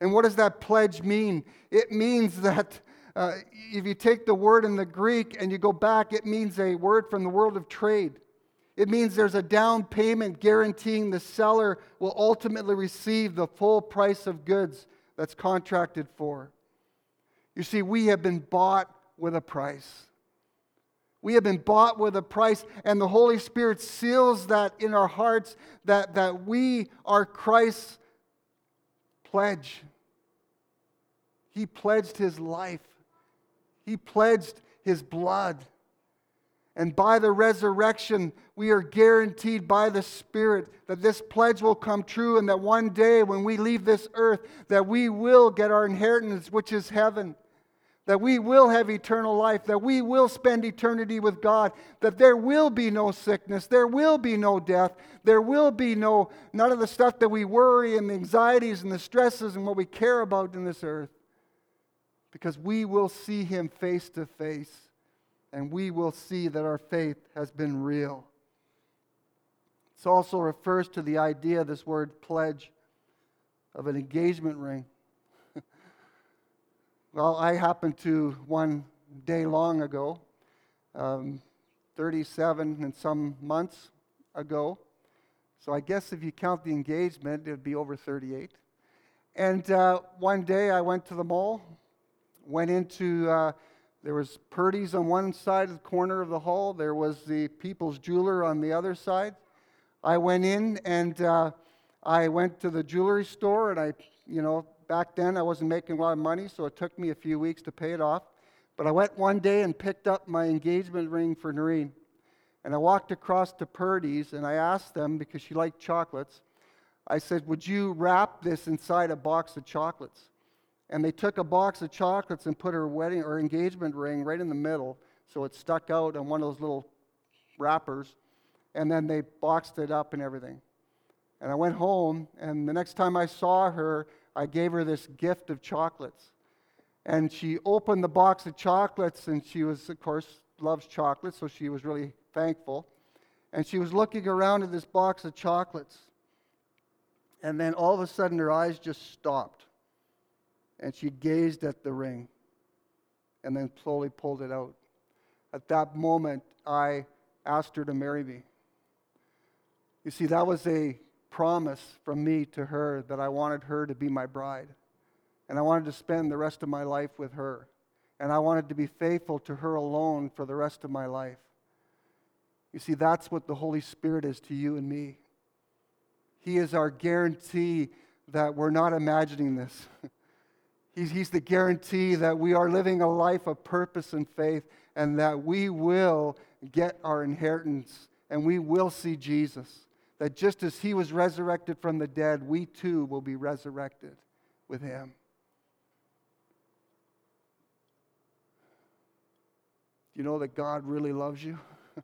And 0.00 0.12
what 0.12 0.22
does 0.22 0.36
that 0.36 0.60
pledge 0.60 1.02
mean? 1.02 1.44
It 1.70 1.92
means 1.92 2.40
that 2.40 2.80
uh, 3.14 3.34
if 3.72 3.86
you 3.86 3.94
take 3.94 4.26
the 4.26 4.34
word 4.34 4.64
in 4.64 4.74
the 4.74 4.86
Greek 4.86 5.36
and 5.38 5.52
you 5.52 5.58
go 5.58 5.72
back, 5.72 6.12
it 6.12 6.24
means 6.24 6.58
a 6.58 6.74
word 6.74 7.04
from 7.10 7.22
the 7.22 7.28
world 7.28 7.56
of 7.56 7.68
trade. 7.68 8.18
It 8.76 8.88
means 8.88 9.14
there's 9.14 9.34
a 9.34 9.42
down 9.42 9.84
payment 9.84 10.40
guaranteeing 10.40 11.10
the 11.10 11.20
seller 11.20 11.78
will 11.98 12.14
ultimately 12.16 12.74
receive 12.74 13.34
the 13.34 13.46
full 13.46 13.82
price 13.82 14.26
of 14.26 14.44
goods 14.44 14.86
that's 15.16 15.34
contracted 15.34 16.08
for. 16.16 16.50
You 17.54 17.62
see, 17.62 17.82
we 17.82 18.06
have 18.06 18.22
been 18.22 18.38
bought 18.38 18.90
with 19.18 19.36
a 19.36 19.40
price. 19.40 20.06
We 21.20 21.34
have 21.34 21.44
been 21.44 21.58
bought 21.58 21.98
with 21.98 22.16
a 22.16 22.22
price, 22.22 22.64
and 22.84 23.00
the 23.00 23.08
Holy 23.08 23.38
Spirit 23.38 23.80
seals 23.80 24.48
that 24.48 24.74
in 24.80 24.94
our 24.94 25.06
hearts 25.06 25.56
that, 25.84 26.14
that 26.14 26.44
we 26.46 26.88
are 27.04 27.24
Christ's 27.24 27.98
pledge. 29.22 29.82
He 31.50 31.66
pledged 31.66 32.16
his 32.16 32.40
life, 32.40 32.80
he 33.84 33.96
pledged 33.96 34.60
his 34.82 35.02
blood. 35.02 35.64
And 36.74 36.96
by 36.96 37.18
the 37.18 37.30
resurrection, 37.30 38.32
we 38.56 38.70
are 38.70 38.80
guaranteed 38.80 39.68
by 39.68 39.90
the 39.90 40.02
Spirit 40.02 40.68
that 40.86 41.02
this 41.02 41.20
pledge 41.20 41.60
will 41.60 41.74
come 41.74 42.02
true 42.02 42.38
and 42.38 42.48
that 42.48 42.60
one 42.60 42.90
day 42.90 43.22
when 43.22 43.44
we 43.44 43.58
leave 43.58 43.84
this 43.84 44.08
earth, 44.14 44.40
that 44.68 44.86
we 44.86 45.10
will 45.10 45.50
get 45.50 45.70
our 45.70 45.84
inheritance, 45.84 46.50
which 46.50 46.72
is 46.72 46.88
heaven. 46.88 47.34
That 48.06 48.20
we 48.20 48.38
will 48.38 48.68
have 48.68 48.90
eternal 48.90 49.36
life, 49.36 49.64
that 49.66 49.78
we 49.78 50.02
will 50.02 50.28
spend 50.28 50.64
eternity 50.64 51.20
with 51.20 51.40
God, 51.40 51.72
that 52.00 52.18
there 52.18 52.36
will 52.36 52.68
be 52.68 52.90
no 52.90 53.12
sickness, 53.12 53.68
there 53.68 53.86
will 53.86 54.18
be 54.18 54.36
no 54.36 54.58
death, 54.58 54.92
there 55.22 55.40
will 55.40 55.70
be 55.70 55.94
no, 55.94 56.30
none 56.52 56.72
of 56.72 56.80
the 56.80 56.86
stuff 56.88 57.20
that 57.20 57.28
we 57.28 57.44
worry 57.44 57.96
and 57.96 58.10
the 58.10 58.14
anxieties 58.14 58.82
and 58.82 58.90
the 58.90 58.98
stresses 58.98 59.54
and 59.54 59.64
what 59.64 59.76
we 59.76 59.84
care 59.84 60.20
about 60.20 60.54
in 60.54 60.64
this 60.64 60.82
earth. 60.82 61.10
Because 62.32 62.58
we 62.58 62.84
will 62.84 63.08
see 63.08 63.44
Him 63.44 63.68
face 63.68 64.08
to 64.10 64.26
face 64.26 64.88
and 65.52 65.70
we 65.70 65.90
will 65.90 66.12
see 66.12 66.48
that 66.48 66.64
our 66.64 66.78
faith 66.78 67.18
has 67.34 67.50
been 67.50 67.82
real. 67.82 68.24
This 69.96 70.06
also 70.06 70.38
refers 70.38 70.88
to 70.90 71.02
the 71.02 71.18
idea, 71.18 71.64
this 71.64 71.86
word 71.86 72.20
pledge, 72.22 72.72
of 73.74 73.86
an 73.86 73.96
engagement 73.96 74.56
ring. 74.56 74.84
well, 77.12 77.36
I 77.36 77.54
happened 77.54 77.98
to 77.98 78.32
one 78.46 78.84
day 79.24 79.46
long 79.46 79.82
ago, 79.82 80.20
um, 80.94 81.40
37 81.96 82.78
and 82.82 82.94
some 82.94 83.36
months 83.40 83.90
ago. 84.34 84.78
So 85.58 85.72
I 85.72 85.80
guess 85.80 86.12
if 86.12 86.22
you 86.22 86.32
count 86.32 86.64
the 86.64 86.72
engagement, 86.72 87.46
it 87.46 87.50
would 87.50 87.62
be 87.62 87.74
over 87.74 87.94
38. 87.94 88.50
And 89.36 89.70
uh, 89.70 90.00
one 90.18 90.42
day 90.42 90.70
I 90.70 90.80
went 90.80 91.06
to 91.06 91.14
the 91.14 91.24
mall, 91.24 91.62
went 92.44 92.70
into 92.70 93.30
uh, 93.30 93.52
there 94.04 94.14
was 94.14 94.40
Purdy's 94.50 94.96
on 94.96 95.06
one 95.06 95.32
side 95.32 95.68
of 95.68 95.74
the 95.74 95.88
corner 95.88 96.20
of 96.22 96.28
the 96.28 96.40
hall. 96.40 96.74
There 96.74 96.94
was 96.94 97.22
the 97.22 97.46
People's 97.46 98.00
Jeweler 98.00 98.42
on 98.44 98.60
the 98.60 98.72
other 98.72 98.96
side. 98.96 99.36
I 100.02 100.18
went 100.18 100.44
in 100.44 100.80
and 100.84 101.20
uh, 101.22 101.52
I 102.02 102.26
went 102.26 102.58
to 102.60 102.70
the 102.70 102.82
jewelry 102.82 103.24
store, 103.24 103.70
and 103.70 103.78
I, 103.78 103.92
you 104.26 104.42
know, 104.42 104.66
back 104.88 105.14
then 105.14 105.36
I 105.36 105.42
wasn't 105.42 105.70
making 105.70 105.98
a 105.98 106.02
lot 106.02 106.12
of 106.12 106.18
money, 106.18 106.48
so 106.48 106.64
it 106.64 106.74
took 106.74 106.98
me 106.98 107.10
a 107.10 107.14
few 107.14 107.38
weeks 107.38 107.62
to 107.62 107.70
pay 107.70 107.92
it 107.92 108.00
off. 108.00 108.24
But 108.76 108.88
I 108.88 108.90
went 108.90 109.16
one 109.16 109.38
day 109.38 109.62
and 109.62 109.78
picked 109.78 110.08
up 110.08 110.26
my 110.26 110.46
engagement 110.46 111.08
ring 111.08 111.36
for 111.36 111.52
Noreen. 111.52 111.92
And 112.64 112.74
I 112.74 112.78
walked 112.78 113.12
across 113.12 113.52
to 113.54 113.66
Purdy's 113.66 114.32
and 114.32 114.44
I 114.44 114.54
asked 114.54 114.94
them, 114.94 115.16
because 115.16 115.42
she 115.42 115.54
liked 115.54 115.78
chocolates, 115.78 116.40
I 117.06 117.18
said, 117.18 117.46
Would 117.46 117.64
you 117.64 117.92
wrap 117.92 118.42
this 118.42 118.66
inside 118.66 119.12
a 119.12 119.16
box 119.16 119.56
of 119.56 119.64
chocolates? 119.64 120.22
And 120.92 121.02
they 121.02 121.10
took 121.10 121.38
a 121.38 121.44
box 121.44 121.80
of 121.80 121.90
chocolates 121.90 122.44
and 122.44 122.56
put 122.56 122.74
her 122.74 122.86
wedding 122.86 123.22
or 123.22 123.40
engagement 123.40 123.94
ring 123.94 124.22
right 124.22 124.40
in 124.40 124.50
the 124.50 124.54
middle 124.54 124.98
so 125.26 125.44
it 125.44 125.54
stuck 125.54 125.90
out 125.90 126.16
on 126.16 126.28
one 126.28 126.42
of 126.42 126.48
those 126.48 126.60
little 126.60 126.86
wrappers. 127.58 128.14
And 128.74 128.92
then 128.92 129.06
they 129.06 129.22
boxed 129.40 129.78
it 129.78 129.90
up 129.90 130.12
and 130.12 130.22
everything. 130.22 130.60
And 131.40 131.50
i 131.50 131.54
went 131.54 131.74
home 131.74 132.28
and 132.38 132.68
the 132.68 132.72
next 132.72 132.94
time 132.94 133.16
i 133.16 133.26
saw 133.26 133.70
her 133.70 134.06
i 134.36 134.46
gave 134.46 134.70
her 134.72 134.84
this 134.84 135.06
gift 135.16 135.48
of 135.48 135.62
chocolates. 135.62 136.30
And 137.06 137.32
she 137.32 137.58
opened 137.64 138.04
the 138.04 138.08
box 138.08 138.44
of 138.44 138.54
chocolates 138.54 139.28
and 139.28 139.44
she 139.44 139.64
was 139.64 139.88
of 139.88 139.98
course 139.98 140.42
loves 140.60 140.86
chocolate 140.86 141.34
so 141.34 141.48
she 141.48 141.70
was 141.70 141.86
really 141.86 142.12
thankful. 142.34 142.86
And 143.54 143.66
she 143.66 143.78
was 143.78 143.94
looking 143.94 144.28
around 144.28 144.62
at 144.62 144.70
this 144.70 144.84
box 144.84 145.24
of 145.24 145.34
chocolates. 145.34 145.96
And 147.42 147.58
then 147.58 147.72
all 147.72 147.94
of 147.94 148.00
a 148.00 148.06
sudden 148.06 148.38
her 148.38 148.52
eyes 148.52 148.78
just 148.78 149.12
stopped 149.12 149.64
and 150.82 150.94
she 150.94 151.08
gazed 151.08 151.62
at 151.62 151.82
the 151.82 151.92
ring 151.92 152.28
and 153.44 153.56
then 153.56 153.70
slowly 153.82 154.10
pulled 154.10 154.42
it 154.42 154.52
out. 154.52 154.74
At 155.54 155.68
that 155.68 155.96
moment, 155.96 156.42
I 156.66 157.06
asked 157.46 157.76
her 157.76 157.84
to 157.84 157.94
marry 157.94 158.24
me. 158.24 158.42
You 160.04 160.10
see, 160.10 160.26
that 160.26 160.46
was 160.46 160.66
a 160.66 160.98
promise 161.30 161.80
from 162.04 162.22
me 162.24 162.44
to 162.46 162.66
her 162.66 163.04
that 163.08 163.20
I 163.20 163.28
wanted 163.28 163.64
her 163.64 163.86
to 163.86 163.94
be 163.94 164.08
my 164.08 164.26
bride. 164.26 164.68
And 165.48 165.58
I 165.58 165.62
wanted 165.62 165.84
to 165.86 165.92
spend 165.92 166.30
the 166.30 166.36
rest 166.36 166.62
of 166.62 166.68
my 166.68 166.82
life 166.82 167.10
with 167.18 167.34
her. 167.34 167.68
And 168.18 168.32
I 168.32 168.38
wanted 168.38 168.68
to 168.68 168.74
be 168.74 168.86
faithful 168.86 169.38
to 169.40 169.56
her 169.56 169.74
alone 169.74 170.30
for 170.34 170.44
the 170.44 170.54
rest 170.54 170.84
of 170.84 170.90
my 170.90 171.06
life. 171.06 171.38
You 172.72 172.80
see, 172.80 172.94
that's 172.94 173.30
what 173.30 173.46
the 173.46 173.54
Holy 173.54 173.80
Spirit 173.80 174.24
is 174.24 174.40
to 174.40 174.54
you 174.54 174.76
and 174.76 174.88
me. 174.88 175.18
He 176.40 176.56
is 176.56 176.74
our 176.74 176.90
guarantee 176.90 177.90
that 178.28 178.54
we're 178.56 178.70
not 178.70 178.92
imagining 178.92 179.54
this. 179.56 179.86
He's, 180.94 181.10
he's 181.10 181.30
the 181.30 181.40
guarantee 181.40 182.14
that 182.16 182.38
we 182.38 182.54
are 182.54 182.70
living 182.70 183.00
a 183.00 183.10
life 183.10 183.46
of 183.46 183.64
purpose 183.64 184.12
and 184.12 184.28
faith 184.28 184.64
and 184.94 185.18
that 185.18 185.42
we 185.42 185.70
will 185.70 186.36
get 186.70 186.98
our 187.02 187.24
inheritance 187.24 188.08
and 188.28 188.44
we 188.44 188.58
will 188.58 188.90
see 188.90 189.16
Jesus. 189.16 189.86
That 190.18 190.36
just 190.36 190.62
as 190.62 190.78
he 190.78 190.94
was 190.94 191.12
resurrected 191.12 191.78
from 191.78 191.98
the 191.98 192.06
dead, 192.06 192.46
we 192.46 192.66
too 192.66 193.06
will 193.06 193.20
be 193.20 193.36
resurrected 193.36 194.16
with 194.68 194.82
him. 194.82 195.14
Do 200.14 200.20
you 200.20 200.24
know 200.24 200.38
that 200.40 200.54
God 200.54 200.84
really 200.84 201.12
loves 201.12 201.42
you? 201.42 201.58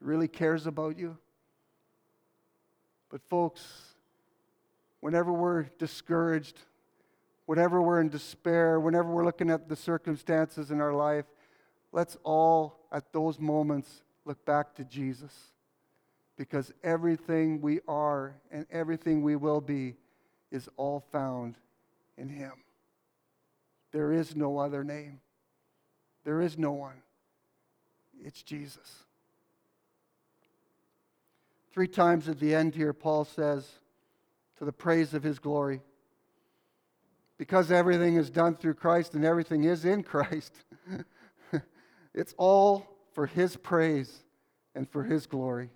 really 0.00 0.26
cares 0.26 0.66
about 0.66 0.98
you? 0.98 1.18
But, 3.10 3.22
folks, 3.28 3.62
whenever 5.00 5.32
we're 5.32 5.64
discouraged, 5.78 6.58
whenever 7.46 7.82
we're 7.82 8.00
in 8.00 8.08
despair, 8.08 8.80
whenever 8.80 9.10
we're 9.10 9.24
looking 9.24 9.50
at 9.50 9.68
the 9.68 9.76
circumstances 9.76 10.70
in 10.70 10.80
our 10.80 10.94
life, 10.94 11.26
let's 11.92 12.16
all, 12.22 12.80
at 12.92 13.12
those 13.12 13.38
moments, 13.38 14.02
look 14.24 14.44
back 14.44 14.74
to 14.76 14.84
Jesus. 14.84 15.32
Because 16.36 16.72
everything 16.82 17.60
we 17.60 17.80
are 17.86 18.34
and 18.50 18.66
everything 18.70 19.22
we 19.22 19.36
will 19.36 19.60
be 19.60 19.94
is 20.50 20.68
all 20.76 21.04
found 21.12 21.56
in 22.16 22.28
Him. 22.28 22.52
There 23.92 24.12
is 24.12 24.34
no 24.34 24.58
other 24.58 24.82
name, 24.82 25.20
there 26.24 26.40
is 26.40 26.58
no 26.58 26.72
one. 26.72 27.02
It's 28.24 28.42
Jesus. 28.42 29.04
Three 31.72 31.88
times 31.88 32.28
at 32.28 32.38
the 32.38 32.54
end 32.54 32.74
here, 32.74 32.92
Paul 32.92 33.24
says, 33.24 33.68
to 34.58 34.64
the 34.64 34.72
praise 34.72 35.12
of 35.14 35.24
His 35.24 35.40
glory 35.40 35.80
because 37.38 37.70
everything 37.70 38.16
is 38.16 38.30
done 38.30 38.56
through 38.56 38.74
Christ 38.74 39.14
and 39.14 39.24
everything 39.24 39.64
is 39.64 39.84
in 39.84 40.02
Christ, 40.02 40.52
it's 42.14 42.34
all 42.36 42.86
for 43.12 43.26
His 43.26 43.56
praise 43.56 44.22
and 44.74 44.88
for 44.88 45.02
His 45.04 45.26
glory. 45.26 45.70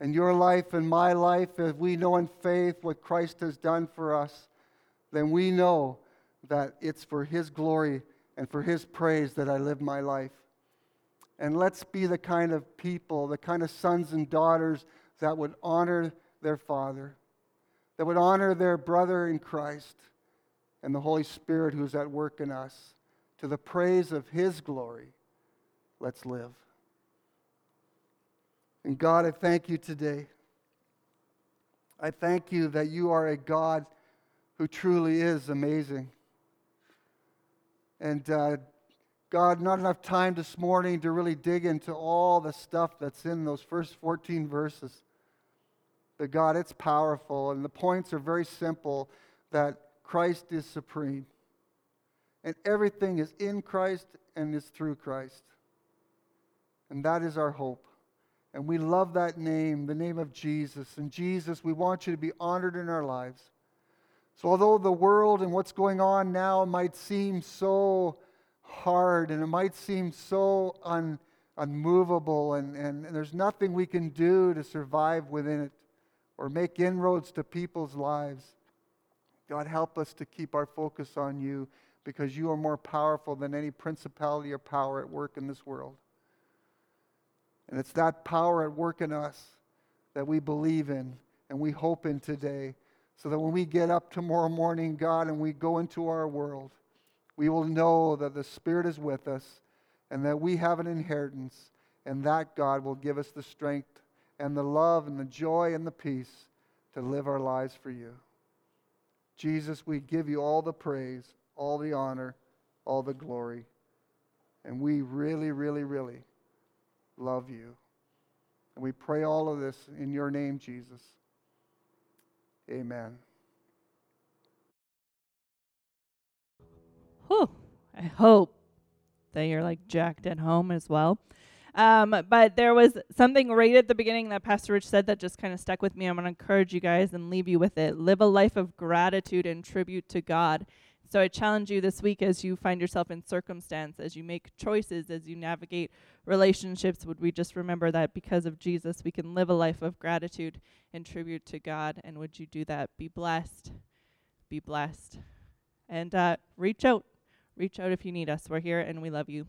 And 0.00 0.14
your 0.14 0.32
life 0.32 0.72
and 0.72 0.88
my 0.88 1.12
life, 1.12 1.58
if 1.58 1.76
we 1.76 1.96
know 1.96 2.16
in 2.16 2.28
faith 2.42 2.76
what 2.82 3.02
Christ 3.02 3.40
has 3.40 3.58
done 3.58 3.86
for 3.86 4.14
us, 4.14 4.48
then 5.12 5.30
we 5.30 5.50
know 5.50 5.98
that 6.48 6.74
it's 6.80 7.04
for 7.04 7.24
His 7.24 7.50
glory 7.50 8.02
and 8.38 8.48
for 8.48 8.62
His 8.62 8.86
praise 8.86 9.34
that 9.34 9.50
I 9.50 9.58
live 9.58 9.82
my 9.82 10.00
life. 10.00 10.30
And 11.38 11.56
let's 11.56 11.84
be 11.84 12.06
the 12.06 12.18
kind 12.18 12.52
of 12.52 12.76
people, 12.76 13.26
the 13.26 13.38
kind 13.38 13.62
of 13.62 13.70
sons 13.70 14.12
and 14.12 14.28
daughters 14.28 14.86
that 15.20 15.36
would 15.36 15.54
honor 15.62 16.12
their 16.42 16.56
father, 16.56 17.16
that 17.98 18.06
would 18.06 18.16
honor 18.16 18.54
their 18.54 18.78
brother 18.78 19.28
in 19.28 19.38
Christ 19.38 20.09
and 20.82 20.94
the 20.94 21.00
Holy 21.00 21.24
Spirit 21.24 21.74
who's 21.74 21.94
at 21.94 22.10
work 22.10 22.40
in 22.40 22.50
us. 22.50 22.94
To 23.38 23.48
the 23.48 23.58
praise 23.58 24.12
of 24.12 24.28
His 24.28 24.60
glory, 24.60 25.08
let's 25.98 26.26
live. 26.26 26.52
And 28.84 28.98
God, 28.98 29.26
I 29.26 29.30
thank 29.30 29.68
you 29.68 29.78
today. 29.78 30.26
I 31.98 32.10
thank 32.10 32.50
you 32.50 32.68
that 32.68 32.88
you 32.88 33.10
are 33.10 33.28
a 33.28 33.36
God 33.36 33.86
who 34.58 34.66
truly 34.66 35.20
is 35.20 35.48
amazing. 35.48 36.10
And 38.00 38.28
uh, 38.30 38.56
God, 39.28 39.60
not 39.60 39.78
enough 39.78 40.02
time 40.02 40.34
this 40.34 40.58
morning 40.58 41.00
to 41.00 41.10
really 41.10 41.34
dig 41.34 41.66
into 41.66 41.92
all 41.92 42.40
the 42.40 42.52
stuff 42.52 42.98
that's 42.98 43.24
in 43.26 43.44
those 43.44 43.62
first 43.62 43.96
14 44.00 44.48
verses. 44.48 45.02
But 46.18 46.30
God, 46.30 46.56
it's 46.56 46.72
powerful, 46.72 47.50
and 47.50 47.64
the 47.64 47.70
points 47.70 48.12
are 48.12 48.18
very 48.18 48.44
simple 48.44 49.08
that 49.52 49.76
Christ 50.10 50.46
is 50.50 50.66
supreme. 50.66 51.24
And 52.42 52.56
everything 52.64 53.20
is 53.20 53.32
in 53.38 53.62
Christ 53.62 54.08
and 54.34 54.52
is 54.52 54.64
through 54.64 54.96
Christ. 54.96 55.44
And 56.90 57.04
that 57.04 57.22
is 57.22 57.38
our 57.38 57.52
hope. 57.52 57.86
And 58.52 58.66
we 58.66 58.76
love 58.76 59.14
that 59.14 59.38
name, 59.38 59.86
the 59.86 59.94
name 59.94 60.18
of 60.18 60.32
Jesus. 60.32 60.98
And 60.98 61.12
Jesus, 61.12 61.62
we 61.62 61.72
want 61.72 62.08
you 62.08 62.12
to 62.12 62.16
be 62.16 62.32
honored 62.40 62.74
in 62.74 62.88
our 62.88 63.04
lives. 63.04 63.40
So, 64.34 64.48
although 64.48 64.78
the 64.78 64.90
world 64.90 65.42
and 65.42 65.52
what's 65.52 65.70
going 65.70 66.00
on 66.00 66.32
now 66.32 66.64
might 66.64 66.96
seem 66.96 67.40
so 67.40 68.16
hard 68.62 69.30
and 69.30 69.40
it 69.40 69.46
might 69.46 69.76
seem 69.76 70.10
so 70.10 70.74
un, 70.82 71.20
unmovable, 71.56 72.54
and, 72.54 72.74
and, 72.74 73.06
and 73.06 73.14
there's 73.14 73.32
nothing 73.32 73.74
we 73.74 73.86
can 73.86 74.08
do 74.08 74.54
to 74.54 74.64
survive 74.64 75.28
within 75.28 75.60
it 75.60 75.72
or 76.36 76.48
make 76.48 76.80
inroads 76.80 77.30
to 77.30 77.44
people's 77.44 77.94
lives. 77.94 78.56
God, 79.50 79.66
help 79.66 79.98
us 79.98 80.14
to 80.14 80.24
keep 80.24 80.54
our 80.54 80.64
focus 80.64 81.16
on 81.16 81.40
you 81.40 81.66
because 82.04 82.36
you 82.36 82.52
are 82.52 82.56
more 82.56 82.76
powerful 82.76 83.34
than 83.34 83.52
any 83.52 83.72
principality 83.72 84.52
or 84.52 84.58
power 84.58 85.00
at 85.00 85.10
work 85.10 85.32
in 85.36 85.48
this 85.48 85.66
world. 85.66 85.96
And 87.68 87.78
it's 87.78 87.90
that 87.92 88.24
power 88.24 88.62
at 88.62 88.72
work 88.72 89.00
in 89.00 89.12
us 89.12 89.42
that 90.14 90.26
we 90.26 90.38
believe 90.38 90.88
in 90.88 91.16
and 91.48 91.58
we 91.58 91.72
hope 91.72 92.06
in 92.06 92.20
today. 92.20 92.76
So 93.16 93.28
that 93.28 93.38
when 93.40 93.52
we 93.52 93.66
get 93.66 93.90
up 93.90 94.12
tomorrow 94.12 94.48
morning, 94.48 94.94
God, 94.94 95.26
and 95.26 95.40
we 95.40 95.52
go 95.52 95.78
into 95.78 96.06
our 96.06 96.28
world, 96.28 96.70
we 97.36 97.48
will 97.48 97.64
know 97.64 98.16
that 98.16 98.34
the 98.34 98.44
Spirit 98.44 98.86
is 98.86 98.98
with 99.00 99.26
us 99.26 99.60
and 100.12 100.24
that 100.24 100.40
we 100.40 100.56
have 100.56 100.78
an 100.80 100.86
inheritance, 100.86 101.70
and 102.06 102.24
that 102.24 102.56
God 102.56 102.82
will 102.82 102.94
give 102.94 103.18
us 103.18 103.28
the 103.28 103.42
strength 103.42 104.00
and 104.38 104.56
the 104.56 104.62
love 104.62 105.06
and 105.06 105.20
the 105.20 105.24
joy 105.24 105.74
and 105.74 105.86
the 105.86 105.90
peace 105.90 106.46
to 106.94 107.00
live 107.00 107.28
our 107.28 107.38
lives 107.38 107.78
for 107.80 107.90
you. 107.90 108.14
Jesus, 109.40 109.86
we 109.86 110.00
give 110.00 110.28
you 110.28 110.42
all 110.42 110.60
the 110.60 110.72
praise, 110.72 111.24
all 111.56 111.78
the 111.78 111.94
honor, 111.94 112.36
all 112.84 113.02
the 113.02 113.14
glory. 113.14 113.64
And 114.66 114.78
we 114.78 115.00
really, 115.00 115.50
really, 115.50 115.82
really 115.82 116.18
love 117.16 117.48
you. 117.48 117.74
And 118.76 118.84
we 118.84 118.92
pray 118.92 119.22
all 119.22 119.48
of 119.48 119.58
this 119.58 119.88
in 119.98 120.12
your 120.12 120.30
name, 120.30 120.58
Jesus. 120.58 121.00
Amen. 122.70 123.16
Whew. 127.28 127.48
I 127.96 128.02
hope 128.02 128.54
that 129.32 129.44
you're 129.44 129.62
like 129.62 129.88
jacked 129.88 130.26
at 130.26 130.38
home 130.38 130.70
as 130.70 130.86
well. 130.86 131.18
Um, 131.74 132.24
but 132.28 132.56
there 132.56 132.74
was 132.74 132.96
something 133.16 133.48
right 133.50 133.76
at 133.76 133.88
the 133.88 133.94
beginning 133.94 134.28
that 134.30 134.42
Pastor 134.42 134.72
Rich 134.72 134.88
said 134.88 135.06
that 135.06 135.18
just 135.18 135.38
kind 135.38 135.54
of 135.54 135.60
stuck 135.60 135.82
with 135.82 135.96
me. 135.96 136.06
I'm 136.06 136.16
going 136.16 136.24
to 136.24 136.28
encourage 136.28 136.74
you 136.74 136.80
guys 136.80 137.12
and 137.14 137.30
leave 137.30 137.48
you 137.48 137.58
with 137.58 137.78
it. 137.78 137.98
Live 137.98 138.20
a 138.20 138.26
life 138.26 138.56
of 138.56 138.76
gratitude 138.76 139.46
and 139.46 139.64
tribute 139.64 140.08
to 140.08 140.20
God. 140.20 140.66
So 141.10 141.20
I 141.20 141.26
challenge 141.26 141.72
you 141.72 141.80
this 141.80 142.02
week 142.02 142.22
as 142.22 142.44
you 142.44 142.54
find 142.54 142.80
yourself 142.80 143.10
in 143.10 143.26
circumstance, 143.26 143.98
as 143.98 144.14
you 144.14 144.22
make 144.22 144.56
choices, 144.56 145.10
as 145.10 145.26
you 145.26 145.34
navigate 145.34 145.90
relationships, 146.24 147.04
would 147.04 147.18
we 147.18 147.32
just 147.32 147.56
remember 147.56 147.90
that 147.90 148.14
because 148.14 148.46
of 148.46 148.60
Jesus, 148.60 149.02
we 149.04 149.10
can 149.10 149.34
live 149.34 149.50
a 149.50 149.54
life 149.54 149.82
of 149.82 149.98
gratitude 149.98 150.60
and 150.92 151.04
tribute 151.04 151.44
to 151.46 151.58
God? 151.58 152.00
And 152.04 152.18
would 152.18 152.38
you 152.38 152.46
do 152.46 152.64
that? 152.66 152.90
Be 152.96 153.08
blessed. 153.08 153.72
Be 154.48 154.60
blessed. 154.60 155.18
And 155.88 156.14
uh, 156.14 156.36
reach 156.56 156.84
out. 156.84 157.04
Reach 157.56 157.80
out 157.80 157.90
if 157.90 158.04
you 158.04 158.12
need 158.12 158.30
us. 158.30 158.44
We're 158.48 158.60
here 158.60 158.78
and 158.78 159.02
we 159.02 159.10
love 159.10 159.28
you. 159.28 159.46